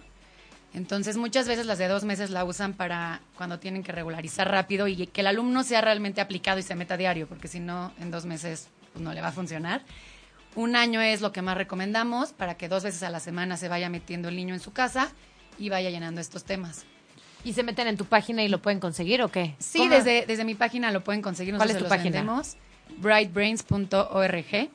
[0.73, 4.87] Entonces, muchas veces las de dos meses la usan para cuando tienen que regularizar rápido
[4.89, 7.93] y que el alumno sea realmente aplicado y se meta a diario, porque si no,
[8.01, 9.83] en dos meses pues, no le va a funcionar.
[10.55, 13.67] Un año es lo que más recomendamos para que dos veces a la semana se
[13.67, 15.09] vaya metiendo el niño en su casa
[15.59, 16.85] y vaya llenando estos temas.
[17.43, 19.55] ¿Y se meten en tu página y lo pueden conseguir o qué?
[19.59, 19.91] Sí, ¿Cómo?
[19.91, 21.55] desde, desde mi página lo pueden conseguir.
[21.55, 22.17] ¿Cuál nosotros es tu página?
[22.17, 22.55] vendemos,
[22.97, 24.69] brightbrains.org.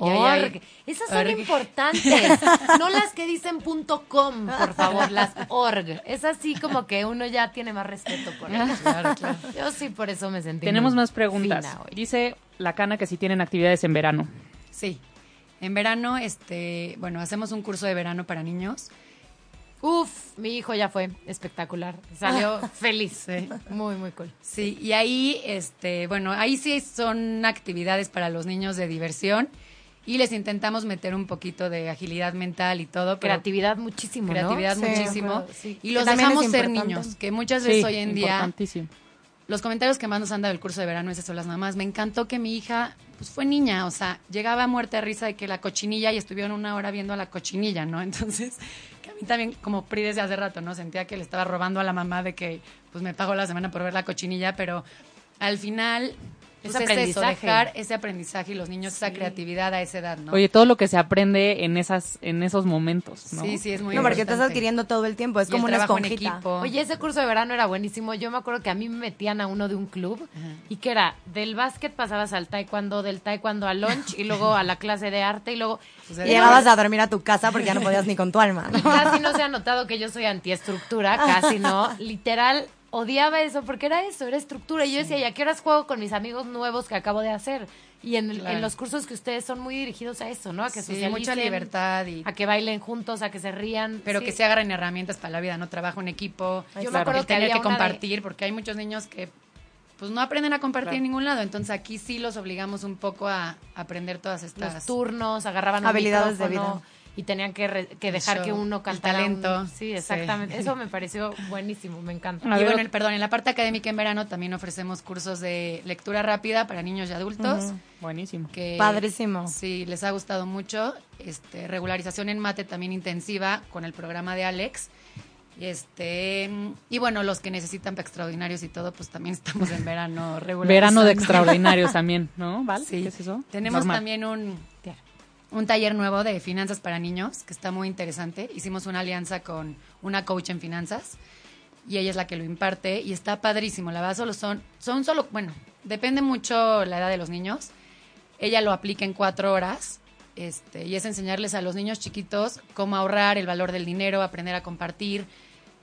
[0.00, 0.60] Org.
[0.86, 1.30] Esas son org.
[1.38, 2.04] importantes.
[2.78, 6.00] No las que dicen punto .com, por favor, las org.
[6.06, 8.78] Es así como que uno ya tiene más respeto por ellas.
[8.82, 9.36] Claro, claro.
[9.56, 11.66] Yo sí por eso me sentí Tenemos muy más preguntas.
[11.66, 11.90] fina hoy.
[11.94, 14.28] Dice la cana que si tienen actividades en verano.
[14.78, 14.98] Sí.
[15.60, 18.90] En verano, este, bueno, hacemos un curso de verano para niños.
[19.80, 21.96] Uf, mi hijo ya fue espectacular.
[22.18, 23.24] Salió feliz.
[23.26, 23.48] Sí.
[23.70, 24.30] Muy, muy cool.
[24.40, 29.48] Sí, y ahí, este, bueno, ahí sí son actividades para los niños de diversión
[30.04, 33.20] y les intentamos meter un poquito de agilidad mental y todo.
[33.20, 34.32] pero Creatividad muchísimo, ¿no?
[34.32, 35.44] creatividad Sí, muchísimo.
[35.52, 35.78] sí.
[35.82, 38.88] Y los dejamos ser niños, que muchas veces Sí, hoy en día importantísimo.
[39.48, 41.76] los comentarios que más nos han dado del curso de verano es eso, las mamás.
[41.76, 45.34] Me encantó que mi hija, pues fue niña, o sea, llegaba muerta de risa de
[45.34, 48.00] que la cochinilla y estuvieron una hora viendo a la cochinilla, ¿no?
[48.02, 48.56] Entonces,
[49.02, 50.74] que a mí también, como Pri desde hace rato, ¿no?
[50.74, 52.60] Sentía que le estaba robando a la mamá de que,
[52.92, 54.84] pues me pagó la semana por ver la cochinilla, pero
[55.40, 56.14] al final,
[56.62, 60.18] pues Es es, eso, dejar ese aprendizaje y los niños esa creatividad a esa edad,
[60.18, 60.32] ¿no?
[60.32, 63.42] Oye, todo lo que se aprende en esas en esos momentos, ¿no?
[63.42, 65.40] sí, sí, es muy No, porque estás adquiriendo todo el tiempo.
[65.40, 66.14] Es Y como una en esponjita.
[66.14, 66.50] equipo.
[66.60, 68.14] Oye, ese curso de verano era buenísimo.
[68.14, 70.28] Yo me acuerdo que a mí me metían a uno de un club
[70.68, 74.62] y que era del básquet pasabas al taekwondo, del taekwondo al lunch y luego a
[74.62, 77.66] la clase de arte y luego Pues, Y llegabas a dormir a tu casa porque
[77.66, 78.68] ya no podías ni con tu alma.
[78.72, 78.82] ¿no?
[78.82, 81.90] Casi no se ha notado que yo soy antiestructura, casi no.
[81.98, 84.84] Literal, odiaba eso porque era eso, era estructura.
[84.86, 87.30] Y yo decía, ¿y a qué horas juego con mis amigos nuevos que acabo de
[87.30, 87.66] hacer?
[88.02, 88.50] Y en, Claro.
[88.56, 90.64] en los cursos que ustedes son muy dirigidos a eso, ¿no?
[90.64, 94.00] A que Sí, mucha libertad y a que bailen juntos, a que se rían.
[94.04, 94.26] pero Sí.
[94.26, 97.20] que se agarren herramientas para la vida, no trabajo en equipo, Yo me claro, acuerdo
[97.22, 99.28] el que tener que una de- compartir, porque hay muchos niños que
[99.98, 100.96] pues no aprenden a compartir Claro.
[100.98, 104.86] en ningún lado, entonces aquí sí los obligamos un poco a aprender todas estas los
[104.86, 106.80] turnos, agarraban un Habilidades de vida.
[107.18, 109.18] Y tenían que, re- que dejar show, que uno el cantara.
[109.24, 109.66] un- talento.
[109.66, 109.92] Sí, Sí.
[109.92, 110.56] exactamente.
[110.56, 112.46] Eso me pareció buenísimo, me encanta.
[112.48, 115.40] A y ver, bueno, el- perdón, en la parte académica en verano también ofrecemos cursos
[115.40, 117.72] de lectura rápida para niños y adultos.
[118.00, 118.48] Buenísimo.
[118.52, 119.48] Que, Padrísimo.
[119.48, 120.94] Sí, les ha gustado mucho.
[121.18, 124.88] Este, regularización en mate también intensiva con el programa de Alex.
[125.60, 126.48] Y Este,
[126.88, 130.68] y bueno, los que necesitan para extraordinarios y todo, pues también estamos en verano regularizando.
[130.68, 132.62] Verano de extraordinarios también, ¿no?
[132.64, 132.84] ¿Vale?
[132.84, 133.02] Sí.
[133.02, 133.42] ¿Qué es eso?
[133.50, 133.96] Tenemos Normal.
[133.96, 134.56] también un,
[135.50, 138.50] un taller nuevo de finanzas para niños que está muy interesante.
[138.54, 141.16] Hicimos una alianza con una coach en finanzas
[141.88, 143.90] y ella es la que lo imparte y está padrísimo.
[143.90, 145.52] La verdad solo son, son solo, bueno,
[145.84, 147.70] depende mucho la edad de los niños.
[148.38, 150.00] Ella lo aplica en cuatro horas
[150.36, 154.54] este, y es enseñarles a los niños chiquitos cómo ahorrar, el valor del dinero, aprender
[154.54, 155.26] a compartir,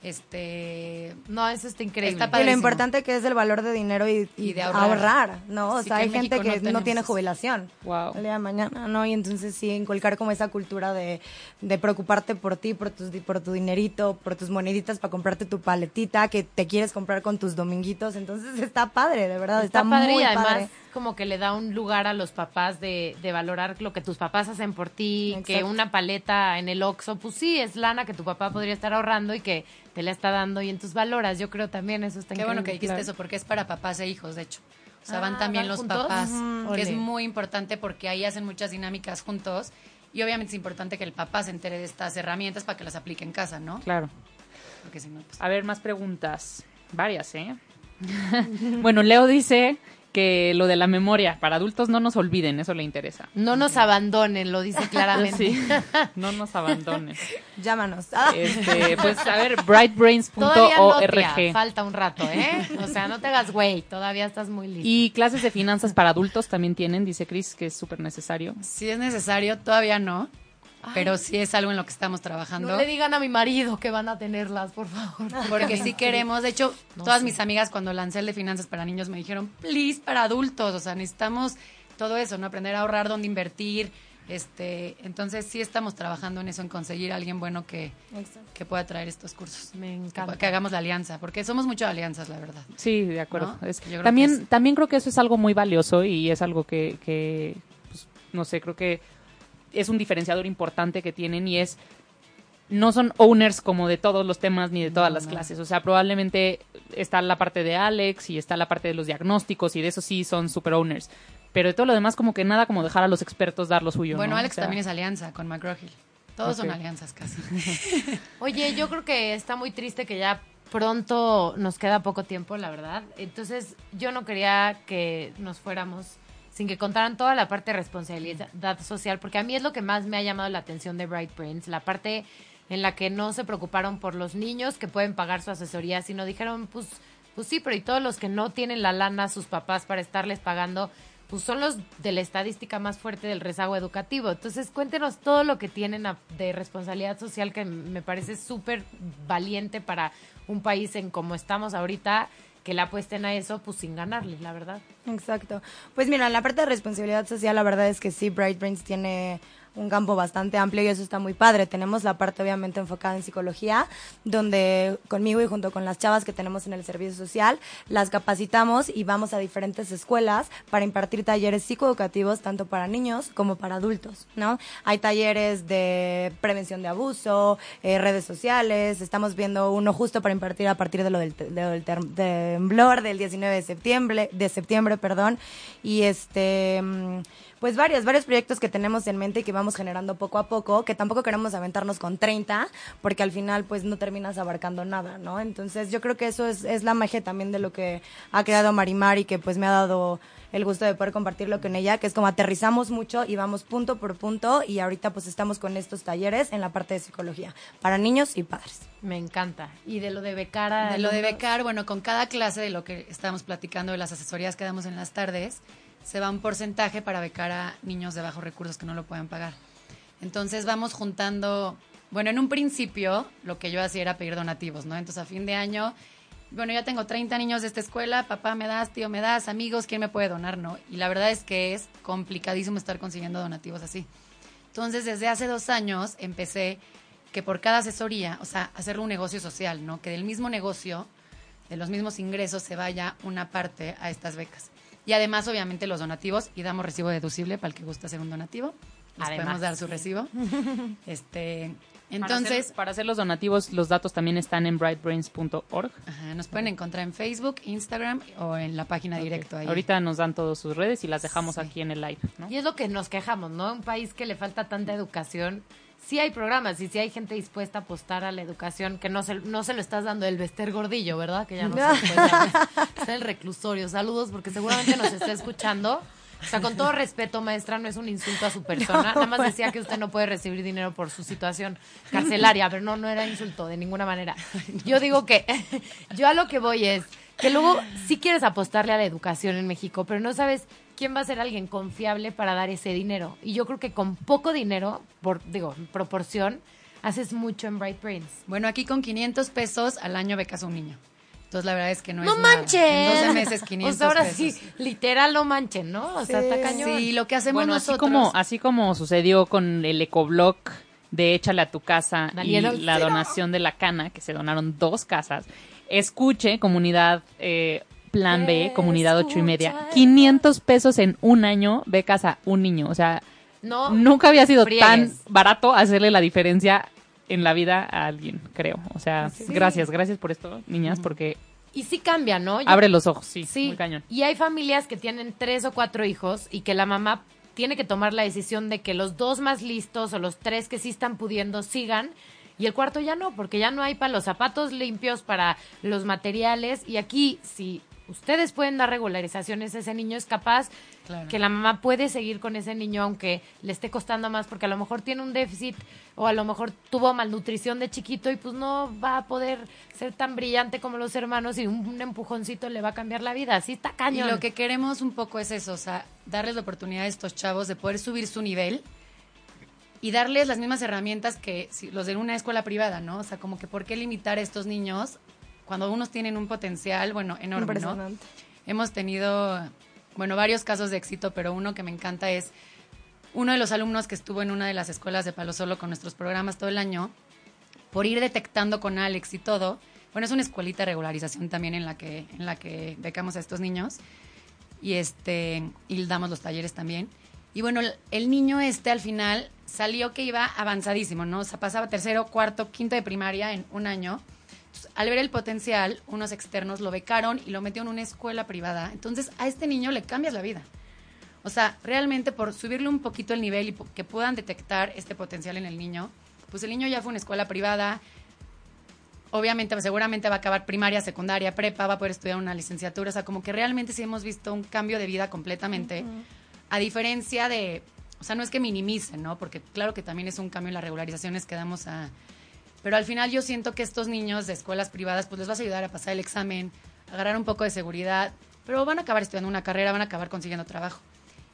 [0.02, 2.22] Este, No, eso está increíble.
[2.24, 4.84] Está Y lo importante que es el valor de dinero y, Y y de ahorrar.
[4.84, 5.38] ahorrar.
[5.48, 5.70] ¿no?
[5.74, 8.12] O Sí, sea, que hay en gente que no tiene jubilación Wow.
[8.14, 9.04] el día de mañana, ¿no?
[9.04, 11.20] Y entonces sí, inculcar como esa cultura de,
[11.60, 15.44] de preocuparte por ti, por, tus, di- por tu dinerito, por tus moneditas para comprarte
[15.44, 18.16] tu paletita que te quieres comprar con tus dominguitos.
[18.16, 20.68] Entonces está padre, de verdad, está, Está padre muy y además padre.
[20.96, 24.16] Como que le da un lugar a los papás de, de valorar lo que tus
[24.16, 28.14] papás hacen por ti, que una paleta en el Oxxo, pues sí, es lana que
[28.14, 31.38] tu papá podría estar ahorrando y que te la está dando y en tus valoras.
[31.38, 33.02] Yo creo también eso está Qué bueno que dijiste Claro.
[33.02, 34.60] eso, porque es para papás e hijos, de hecho.
[35.02, 35.98] O sea, Ah, van también ¿van los juntos?
[36.06, 36.30] papás,
[36.74, 39.72] que es muy importante porque ahí hacen muchas dinámicas juntos.
[40.14, 42.96] Y obviamente es importante que el papá se entere de estas herramientas para que las
[42.96, 43.80] aplique en casa, ¿no?
[43.80, 44.08] Claro.
[44.82, 45.38] Porque si no, pues...
[45.42, 46.64] A ver, más preguntas.
[46.92, 47.54] Varias, ¿eh?
[48.82, 49.76] bueno, Leo dice
[50.16, 53.28] que lo de la memoria, para adultos no nos olviden, eso le interesa.
[53.34, 55.36] No nos abandonen, lo dice claramente.
[55.36, 55.68] Sí,
[56.14, 57.14] no nos abandonen.
[57.62, 58.06] Llámanos.
[58.14, 61.52] Ah, Este, pues a ver, Todavía no, brightbrains.org.
[61.52, 62.66] falta un rato, ¿eh?
[62.82, 64.88] O sea, no te hagas güey, todavía estás muy listo.
[64.88, 68.54] Y clases de finanzas para adultos también tienen, dice Chris, que es súper necesario.
[68.62, 70.30] Si es necesario, todavía no,
[70.94, 72.68] pero sí es algo en lo que estamos trabajando.
[72.68, 75.30] No le digan a mi marido que van a tenerlas, por favor.
[75.48, 77.24] Porque sí queremos, de hecho, No todas sé.
[77.24, 80.80] mis amigas cuando lancé el de finanzas para niños me dijeron, please, para adultos, o
[80.80, 81.54] sea, necesitamos
[81.96, 82.46] todo eso, ¿no?
[82.46, 83.90] Aprender a ahorrar, dónde invertir,
[84.28, 87.92] este, entonces sí estamos trabajando en eso, en conseguir a alguien bueno que,
[88.54, 89.72] que pueda traer estos cursos.
[89.74, 90.36] Me Que, encanta.
[90.36, 92.62] que hagamos la alianza, porque somos mucho de alianzas, la verdad.
[92.76, 93.56] Sí, de acuerdo.
[93.62, 93.68] ¿No?
[93.68, 96.30] Es- Yo creo que también, es- también creo que eso es algo muy valioso y
[96.30, 97.56] es algo que, que,
[97.88, 99.00] pues, no sé, creo que
[99.76, 101.76] es un diferenciador importante que tienen y es
[102.68, 105.30] no son owners como de todos los temas ni de todas No, las no.
[105.30, 105.58] clases.
[105.60, 106.58] O sea, probablemente
[106.96, 110.00] está la parte de Alex y está la parte de los diagnósticos y de eso
[110.00, 111.08] sí son super owners.
[111.52, 113.92] Pero de todo lo demás como que nada como dejar a los expertos dar lo
[113.92, 114.16] suyo.
[114.16, 114.38] bueno, ¿no?
[114.38, 115.90] Alex O sea, también es alianza con McGraw-Hill.
[116.36, 117.40] Todos son alianzas casi.
[118.40, 122.70] Oye, yo creo que está muy triste que ya pronto nos queda poco tiempo, la
[122.70, 123.04] verdad.
[123.16, 126.16] Entonces, yo no quería que nos fuéramos
[126.56, 129.82] sin que contaran toda la parte de responsabilidad social, porque a mí es lo que
[129.82, 132.24] más me ha llamado la atención de Bright Brains, la parte
[132.70, 136.24] en la que no se preocuparon por los niños que pueden pagar su asesoría, sino
[136.24, 136.88] dijeron, pues,
[137.34, 140.38] pues sí, pero y todos los que no tienen la lana sus papás para estarles
[140.38, 140.90] pagando,
[141.28, 144.30] pues son los de la estadística más fuerte del rezago educativo.
[144.30, 146.06] Entonces, cuéntenos todo lo que tienen
[146.38, 148.82] de responsabilidad social que me parece súper
[149.28, 150.12] valiente para
[150.48, 152.30] un país en como estamos ahorita,
[152.66, 154.80] que le apuesten a eso, pues sin ganarle, la verdad.
[155.06, 155.62] Exacto.
[155.94, 158.82] Pues mira, en la parte de responsabilidad social, la verdad es que sí, Bright Brains
[158.82, 159.40] tiene
[159.76, 161.66] un campo bastante amplio y eso está muy padre.
[161.66, 163.86] Tenemos la parte obviamente enfocada en psicología,
[164.24, 167.58] donde conmigo y junto con las chavas que tenemos en el servicio social,
[167.88, 173.56] las capacitamos y vamos a diferentes escuelas para impartir talleres psicoeducativos tanto para niños como
[173.56, 174.58] para adultos, ¿no?
[174.84, 180.68] Hay talleres de prevención de abuso, eh, redes sociales, estamos viendo uno justo para impartir
[180.68, 184.96] a partir de lo del, de lo del temblor del 19 de septiembre, de septiembre,
[184.96, 185.38] perdón,
[185.82, 187.20] y este mm,
[187.60, 190.84] pues varios, varios proyectos que tenemos en mente y que vamos generando poco a poco,
[190.84, 192.68] que tampoco queremos aventarnos con 30,
[193.02, 195.40] porque al final pues no terminas abarcando nada, ¿no?
[195.40, 198.02] Entonces yo creo que eso es, es la magia también de lo que
[198.32, 200.20] ha creado Marimar y que pues me ha dado
[200.52, 203.96] el gusto de poder compartirlo con ella, que es como aterrizamos mucho y vamos punto
[203.96, 207.98] por punto y ahorita pues estamos con estos talleres en la parte de psicología para
[207.98, 208.80] niños y padres.
[209.02, 209.70] Me encanta.
[209.86, 212.70] Y de lo de becar a De lo de becar, bueno, con cada clase de
[212.70, 215.60] lo que estábamos platicando de las asesorías que damos en las tardes,
[216.06, 219.26] se va un porcentaje para becar a niños de bajos recursos que no lo puedan
[219.26, 219.54] pagar.
[220.22, 221.76] Entonces vamos juntando,
[222.12, 224.96] bueno, en un principio lo que yo hacía era pedir donativos, ¿no?
[224.96, 225.94] Entonces a fin de año,
[226.52, 229.86] bueno, ya tengo 30 niños de esta escuela, papá me das, tío me das, amigos,
[229.88, 230.58] ¿quién me puede donar?
[230.58, 230.78] No.
[230.88, 234.06] Y la verdad es que es complicadísimo estar consiguiendo donativos así.
[234.68, 236.78] Entonces desde hace dos años empecé
[237.32, 240.00] que por cada asesoría, o sea, hacerlo un negocio social, ¿no?
[240.00, 241.08] Que del mismo negocio,
[241.68, 244.70] de los mismos ingresos, se vaya una parte a estas becas.
[245.06, 248.28] Y además, obviamente, los donativos, y damos recibo deducible para el que guste hacer un
[248.28, 248.74] donativo.
[249.16, 249.44] Les Además.
[249.44, 250.26] podemos dar su recibo.
[251.06, 251.74] este,
[252.10, 255.90] para entonces, hacer- para hacer los donativos, los datos también están en brightbrains.org.
[256.06, 259.66] ajá, nos pueden encontrar en Facebook, Instagram o en la página directo ahí.
[259.66, 261.60] Ahorita nos dan todas sus redes y las dejamos Sí.
[261.62, 262.50] aquí en el live, ¿no?
[262.50, 263.72] Y es lo que nos quejamos, ¿no?
[263.72, 265.62] Un país que le falta tanta educación.
[266.06, 269.24] Sí hay programas y sí hay gente dispuesta a apostar a la educación que no
[269.24, 271.48] se, no se lo estás dando el Bester Gordillo, ¿verdad?
[271.48, 272.26] Que ya no se puede.
[272.96, 273.88] Está el reclusorio.
[273.88, 276.00] Saludos porque seguramente nos está escuchando.
[276.40, 279.14] O sea, con todo respeto, maestra, no es un insulto a su persona.
[279.14, 281.76] Nada más decía que usted no puede recibir dinero por su situación
[282.12, 284.36] carcelaria, pero no, no era insulto de ninguna manera.
[284.84, 285.44] Yo digo que,
[286.14, 287.04] yo a lo que voy es
[287.36, 287.76] que luego
[288.06, 290.66] sí quieres apostarle a la educación en México, pero no sabes
[290.96, 293.36] quién va a ser alguien confiable para dar ese dinero.
[293.42, 296.60] Y yo creo que con poco dinero, por digo, en proporción,
[297.02, 298.30] haces mucho en Bright Brains.
[298.46, 300.96] Bueno, aquí con 500 pesos al año becas a un niño.
[301.44, 302.56] Entonces, la verdad es que no, ¡No es nada.
[302.56, 302.82] manchen!
[302.82, 304.36] En 12 meses, 500 O sea, ahora pesos.
[304.36, 306.16] sí, literal no manchen, ¿no?
[306.16, 306.98] O sea, está cañón.
[306.98, 307.98] Sí, lo que hacemos Bueno, nosotros...
[307.98, 310.72] así como, así como sucedió con el ecoblock
[311.12, 314.76] de Échale a tu casa Daniel y la donación de la cana, que se donaron
[314.76, 315.46] dos casas.
[315.88, 319.70] Escuche, comunidad eh, Plan B, comunidad ocho y media.
[319.70, 319.90] Escucha.
[319.94, 322.88] 500 pesos en un año, becas a un niño.
[322.88, 323.22] O sea,
[323.62, 324.86] No, nunca había sido friegues.
[324.86, 326.88] tan barato hacerle la diferencia
[327.28, 328.78] en la vida a alguien, creo.
[328.94, 331.36] O sea, gracias, gracias por esto, niñas, porque
[331.74, 332.62] Y sí cambia, ¿no?
[332.62, 334.02] Yo- abre los ojos, sí, Sí, muy cañón.
[334.08, 337.22] y hay familias que tienen tres o cuatro hijos y que la mamá
[337.54, 340.78] tiene que tomar la decisión de que los dos más listos o los tres que
[340.78, 342.10] sí están pudiendo sigan
[342.58, 346.04] y el cuarto ya no, porque ya no hay para los zapatos limpios, para los
[346.04, 350.68] materiales y aquí si ustedes pueden dar regularizaciones, ese niño es capaz
[351.06, 351.28] Claro.
[351.28, 354.68] que la mamá puede seguir con ese niño aunque le esté costando más porque a
[354.68, 355.76] lo mejor tiene un déficit
[356.16, 359.60] o a lo mejor tuvo malnutrición de chiquito y pues no va a poder
[359.94, 363.34] ser tan brillante como los hermanos y un, un empujoncito le va a cambiar la
[363.34, 363.54] vida.
[363.54, 364.28] Así está Y cañón.
[364.28, 367.68] lo que queremos un poco es eso, o sea, darles la oportunidad a estos chavos
[367.68, 368.82] de poder subir su nivel
[370.06, 373.18] y darles las mismas herramientas que los de una escuela privada, ¿no?
[373.18, 375.18] O sea, como que por qué limitar a estos niños
[375.64, 377.72] cuando unos tienen un potencial, bueno, enorme, ¿no?
[377.72, 378.24] Impresionante.
[378.68, 379.68] Hemos tenido,
[380.14, 382.52] bueno, varios casos de éxito, pero uno que me encanta es
[383.34, 385.90] uno de los alumnos que estuvo en una de las escuelas de Palo Solo con
[385.90, 387.10] nuestros programas todo el año,
[387.90, 389.80] por ir detectando con Alex y todo.
[390.12, 393.40] Bueno, es una escuelita de regularización también en la que, en la que becamos a
[393.40, 393.96] estos niños
[394.80, 397.08] y este y damos los talleres también.
[397.54, 397.80] Y bueno,
[398.12, 401.40] el niño este al final salió que iba avanzadísimo, ¿no?
[401.40, 404.20] O sea, pasaba tercero, cuarto, quinto de primaria en un año.
[404.66, 408.46] Entonces, al ver el potencial, unos externos lo becaron y lo metieron en una escuela
[408.46, 408.90] privada.
[408.92, 410.62] Entonces, a este niño le cambias la vida.
[411.42, 415.56] O sea, realmente por subirle un poquito el nivel y que puedan detectar este potencial
[415.56, 416.10] en el niño,
[416.50, 418.00] pues el niño ya fue a una escuela privada,
[419.30, 423.10] obviamente, pues, seguramente va a acabar primaria, secundaria, prepa, va a poder estudiar una licenciatura,
[423.10, 426.04] o sea, como que realmente sí hemos visto un cambio de vida completamente,
[426.70, 427.82] a diferencia de,
[428.20, 429.38] o sea, no es que minimicen, ¿no?
[429.38, 432.10] Porque claro que también es un cambio en las regularizaciones que damos a...
[432.82, 435.62] Pero al final yo siento que estos niños de escuelas privadas, pues les vas a
[435.62, 436.70] ayudar a pasar el examen,
[437.10, 438.32] a agarrar un poco de seguridad,
[438.64, 441.00] pero van a acabar estudiando una carrera, van a acabar consiguiendo trabajo.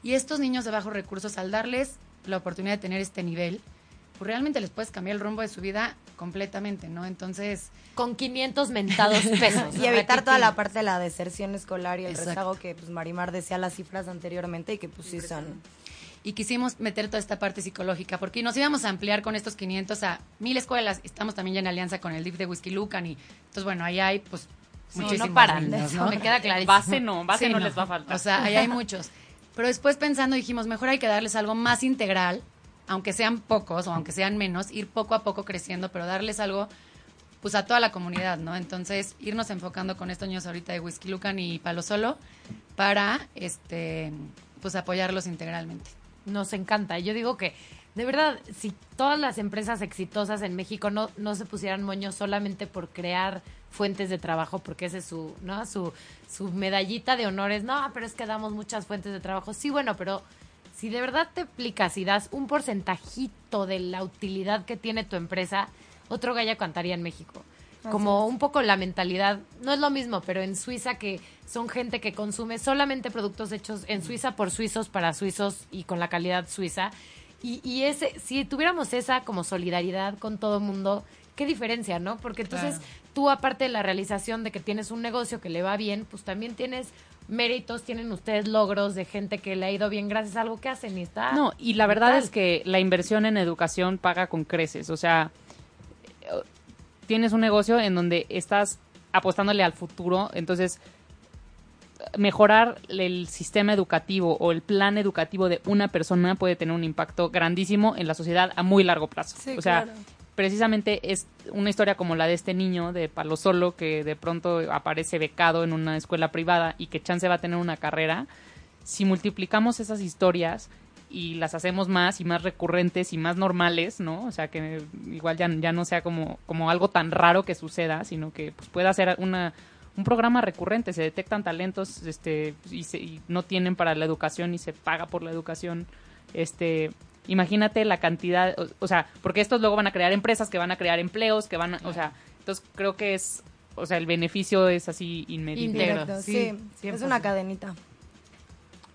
[0.03, 1.95] Y estos niños de bajos recursos, al darles
[2.27, 3.61] la oportunidad de tener este nivel,
[4.19, 7.07] pues realmente les puedes cambiar el rumbo de su vida completamente, ¿no?
[7.07, 9.77] Entonces, Con 500 mentados pesos.
[9.81, 12.31] Y evitar toda la parte de la deserción escolar y el Exacto.
[12.31, 15.61] rezago que pues Marimar decía las cifras anteriormente y que pues sí son.
[16.25, 20.03] Y quisimos meter toda esta parte psicológica, porque nos íbamos a ampliar con estos 500
[20.05, 21.01] a mil escuelas.
[21.03, 23.99] Estamos también ya en alianza con el DIF de Whisky Lucan y entonces, bueno, ahí
[24.01, 24.47] hay pues
[24.95, 25.71] No, muchísimos no paran.
[25.71, 26.11] niños, Eso ¿no?
[26.11, 26.73] me queda clarísimo.
[26.73, 28.15] Base no, base Sí, no, les va a faltar.
[28.15, 29.11] O sea, ahí hay muchos.
[29.57, 32.43] Pero después pensando dijimos, mejor hay que darles algo más integral,
[32.87, 36.69] aunque sean pocos o aunque sean menos, ir poco a poco creciendo, pero darles algo
[37.41, 38.55] pues a toda la comunidad, ¿no?
[38.55, 42.17] Entonces, irnos enfocando con estos niños ahorita de Whisky Lucan y Palo Solo
[42.77, 44.13] para este
[44.61, 45.91] pues apoyarlos integralmente.
[46.27, 46.99] Nos encanta.
[46.99, 47.55] Yo digo que,
[47.95, 52.67] de verdad, si todas las empresas exitosas en México no, no se pusieran moños solamente
[52.67, 55.65] por crear fuentes de trabajo, porque ese es su, ¿no?
[55.67, 55.93] Su,
[56.31, 57.65] su medallita de honores.
[57.65, 59.55] No, pero es que damos muchas fuentes de trabajo.
[59.55, 60.23] Sí, bueno, pero
[60.77, 65.17] si de verdad te aplicas y das un porcentajito de la utilidad que tiene tu
[65.17, 65.69] empresa,
[66.09, 67.43] otro gallo cantaría en México.
[67.91, 72.01] Como un poco la mentalidad, no es lo mismo, pero en Suiza que son gente
[72.01, 76.49] que consume solamente productos hechos en Suiza por suizos para suizos y con la calidad
[76.49, 76.91] suiza.
[77.43, 81.05] Y, y ese, si tuviéramos esa como solidaridad con todo el mundo,
[81.35, 82.19] qué diferencia, ¿no?
[82.19, 82.93] Porque entonces Claro.
[83.15, 86.23] tú, aparte de la realización de que tienes un negocio que le va bien, pues
[86.23, 86.89] también tienes
[87.27, 90.69] méritos, tienen ustedes logros de gente que le ha ido bien gracias a algo que
[90.69, 91.33] hacen y está.
[91.33, 94.89] No, y la verdad es que la inversión en educación paga con creces.
[94.91, 95.33] O sea,
[97.13, 98.79] tienes un negocio en donde estás
[99.13, 100.81] apostándole al futuro, entonces
[102.17, 107.29] mejorar el sistema educativo o el plan educativo de una persona puede tener un impacto
[107.29, 109.37] grandísimo en la sociedad a muy largo plazo.
[109.39, 109.99] Sí, o sea, claro.
[110.37, 114.73] precisamente es una historia como la de este niño de Palo Solo que de pronto
[114.73, 118.27] aparece becado en una escuela privada y que chance va a tener una carrera.
[118.85, 120.71] Si multiplicamos esas historias
[121.13, 124.25] y las hacemos más y más recurrentes y más normales, ¿no?
[124.25, 128.05] O sea, que igual ya, ya no sea como, como algo tan raro que suceda,
[128.05, 129.53] sino que pues, pueda ser una,
[129.97, 130.93] un programa recurrente.
[130.93, 135.07] Se detectan talentos este, y, se- y no tienen para la educación y se paga
[135.07, 135.87] por la educación.
[136.35, 136.91] Este,
[137.27, 140.71] imagínate la cantidad, o, o sea, porque estos luego van a crear empresas que van
[140.71, 143.43] a crear empleos, que van a, o sea, entonces creo que es,
[143.75, 145.73] o sea, el beneficio es así inmediato.
[146.07, 147.05] Directo, sí, sí, es 100%.
[147.07, 147.75] una cadenita.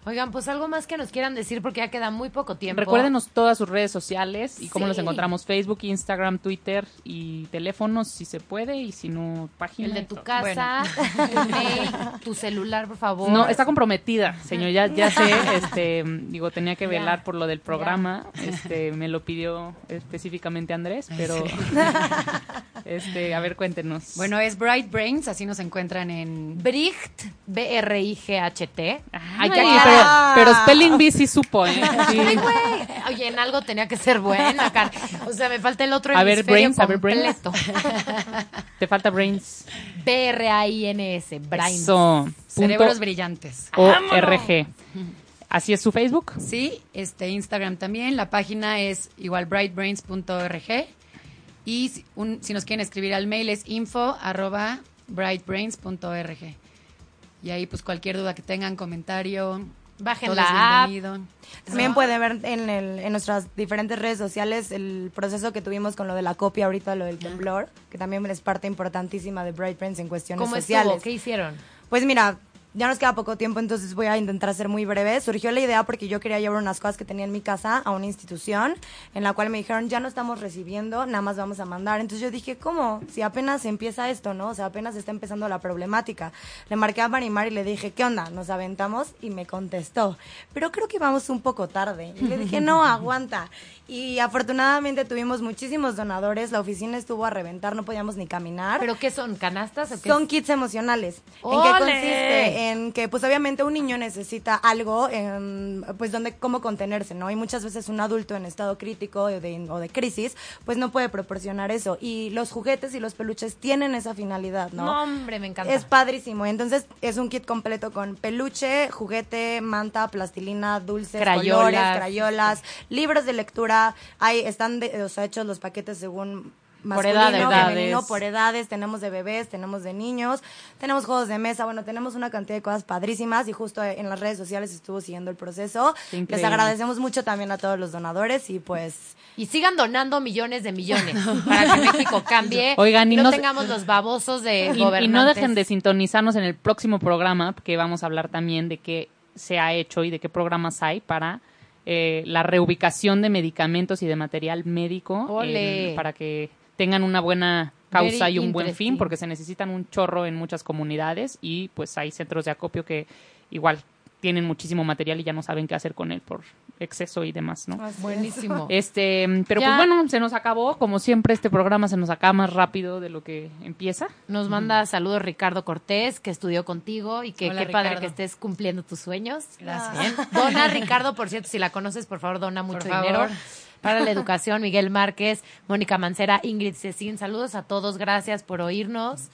[0.07, 2.79] Oigan, pues algo más que nos quieran decir porque ya queda muy poco tiempo.
[2.79, 4.87] Recuérdenos todas sus redes sociales y cómo Sí.
[4.87, 5.45] los encontramos.
[5.45, 9.89] Facebook, Instagram, Twitter y teléfonos si se puede y si no, página.
[9.89, 10.23] El de tu todo.
[10.23, 10.83] casa,
[11.13, 11.89] tu mail,
[12.23, 13.29] tu celular, por favor.
[13.29, 14.71] No, está comprometida, señor.
[14.71, 18.27] Ya, ya sé, este, digo, tenía que velar por lo del programa.
[18.41, 21.35] Este, me lo pidió específicamente Andrés, pero,
[22.85, 24.13] este, a ver, cuéntenos.
[24.15, 26.57] Bueno, es Bright Brains, así nos encuentran en...
[26.63, 29.01] Bricht, B-R-I-G-H-T.
[29.11, 29.61] Ay, Hay que
[30.35, 31.73] pero, Spelling Bee sí supo, ¿eh?
[32.09, 32.19] Sí.
[32.19, 32.55] Ay, güey.
[33.09, 34.91] Oye, en algo tenía que ser buena, Car.
[35.27, 37.37] O sea, me falta el otro A ver, brains, a ver, brains.
[38.79, 39.65] Te falta brains.
[40.03, 41.81] B-R-A-I-N-S, brains.
[41.81, 42.27] Eso.
[42.47, 43.69] Cerebros Punto brillantes.
[43.75, 44.67] ORG.
[45.49, 46.33] Así es su Facebook.
[46.39, 48.17] Sí, este Instagram también.
[48.17, 50.87] La página es igual brightbrains.org.
[51.65, 56.55] Y si, un- si nos quieren escribir al mail es info arroba brightbrains.org.
[57.43, 59.65] Y ahí pues cualquier duda que tengan, comentario,
[59.99, 60.91] Bajen la app.
[61.65, 66.07] También puede ver en, el, en nuestras diferentes redes sociales el proceso que tuvimos con
[66.07, 69.77] lo de la copia ahorita, lo del temblor, que también es parte importantísima de Bright
[69.77, 70.87] Friends en cuestiones ¿Cómo sociales.
[70.87, 71.03] estuvo?
[71.03, 71.55] ¿Qué hicieron?
[71.89, 72.37] Pues mira,
[72.77, 75.19] ya nos queda poco tiempo, entonces voy a intentar ser muy breve.
[75.19, 77.89] Surgió la idea porque yo quería llevar unas cosas que tenía en mi casa a
[77.89, 78.75] una institución
[79.15, 81.99] en la cual me dijeron, ya no estamos recibiendo, nada más vamos a mandar.
[82.01, 83.01] Entonces yo dije, ¿cómo?
[83.11, 84.49] Si apenas empieza esto, ¿no?
[84.49, 86.31] O sea, apenas está empezando la problemática.
[86.69, 88.29] Le marqué a Marimar y le dije, ¿qué onda?
[88.29, 90.15] Nos aventamos y me contestó,
[90.53, 92.13] pero creo que vamos un poco tarde.
[92.15, 93.49] Y le dije, no, aguanta.
[93.87, 98.79] Y afortunadamente tuvimos muchísimos donadores, la oficina estuvo a reventar, no podíamos ni caminar.
[98.81, 99.35] ¿Pero qué son?
[99.35, 100.09] ¿Canastas o qué?
[100.09, 101.21] Son kits emocionales.
[101.43, 102.66] ¿En qué consiste?
[102.71, 107.29] En que, pues, obviamente un niño necesita algo, en, pues, donde, cómo contenerse, ¿no?
[107.31, 110.91] Y muchas veces un adulto en estado crítico o de, o de crisis, pues, no
[110.91, 111.97] puede proporcionar eso.
[112.01, 114.85] Y los juguetes y los peluches tienen esa finalidad, ¿no?
[114.85, 115.73] No, hombre, me encanta.
[115.73, 116.45] Es padrísimo.
[116.45, 121.55] Entonces, es un kit completo con peluche, juguete, manta, plastilina, dulces, Crayolas.
[121.57, 123.95] colores, crayolas, libros de lectura.
[124.19, 126.53] Hay, están de- o sea, hechos los paquetes según
[126.95, 127.31] Por edades.
[127.41, 128.05] femenino, Edades.
[128.07, 128.67] por edades.
[128.67, 130.41] Tenemos de bebés, tenemos de niños,
[130.79, 131.65] tenemos juegos de mesa.
[131.65, 135.29] Bueno, tenemos una cantidad de cosas padrísimas y justo en las redes sociales estuvo siguiendo
[135.31, 135.93] el proceso.
[136.11, 139.15] Les agradecemos mucho también a todos los donadores y pues...
[139.35, 141.15] Y sigan donando millones de millones
[141.45, 145.03] para que México cambie Oigan, y no, tengamos los babosos de Y, gobernantes.
[145.03, 148.77] y no dejen de sintonizarnos en el próximo programa, que vamos a hablar también de
[148.79, 151.41] qué se ha hecho y de qué programas hay para
[151.85, 155.91] eh, la reubicación de medicamentos y de material médico Ole.
[155.91, 159.69] eh, para que tengan una buena causa Very y un buen fin, porque se necesitan
[159.69, 163.07] un chorro en muchas comunidades y pues hay centros de acopio que
[163.49, 163.79] igual
[164.19, 166.41] tienen muchísimo material y ya no saben qué hacer con él por
[166.79, 167.77] exceso y demás, ¿no?
[167.99, 168.67] Buenísimo.
[168.69, 169.67] Este, pero Ya.
[169.67, 173.09] pues bueno, se nos acabó, como siempre este programa se nos acaba más rápido de
[173.09, 174.07] lo que empieza.
[174.27, 178.35] Nos manda saludos Ricardo Cortés, que estudió contigo y que Hola, qué padre que estés
[178.35, 179.45] cumpliendo tus sueños.
[179.59, 179.99] Gracias.
[179.99, 180.27] Bien.
[180.33, 183.01] Dona Ricardo, por cierto, si la conoces, por favor, dona mucho favor.
[183.05, 183.27] dinero
[183.81, 184.61] para la educación.
[184.61, 189.29] Miguel Márquez, Mónica Mancera, Ingrid Cecín, saludos a todos, gracias por oírnos.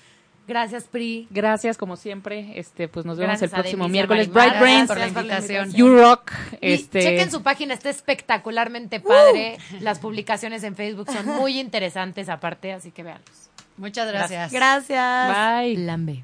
[0.46, 1.28] Gracias, Pri.
[1.30, 2.60] Gracias, como siempre.
[2.60, 4.28] Este, pues nos vemos Gracias el próximo Denise y miércoles.
[4.30, 4.50] Marimar.
[4.50, 5.74] Bright Brains, por la Gracias por la invitación.
[5.74, 6.32] You Rock.
[6.62, 9.58] Y Este, chequen su página, está espectacularmente padre.
[9.80, 13.50] Las publicaciones en Facebook son muy interesantes aparte, así que veanlos.
[13.78, 14.52] Muchas gracias.
[14.52, 15.62] Gracias.
[15.62, 15.78] Bye.
[15.78, 16.24] Lambe.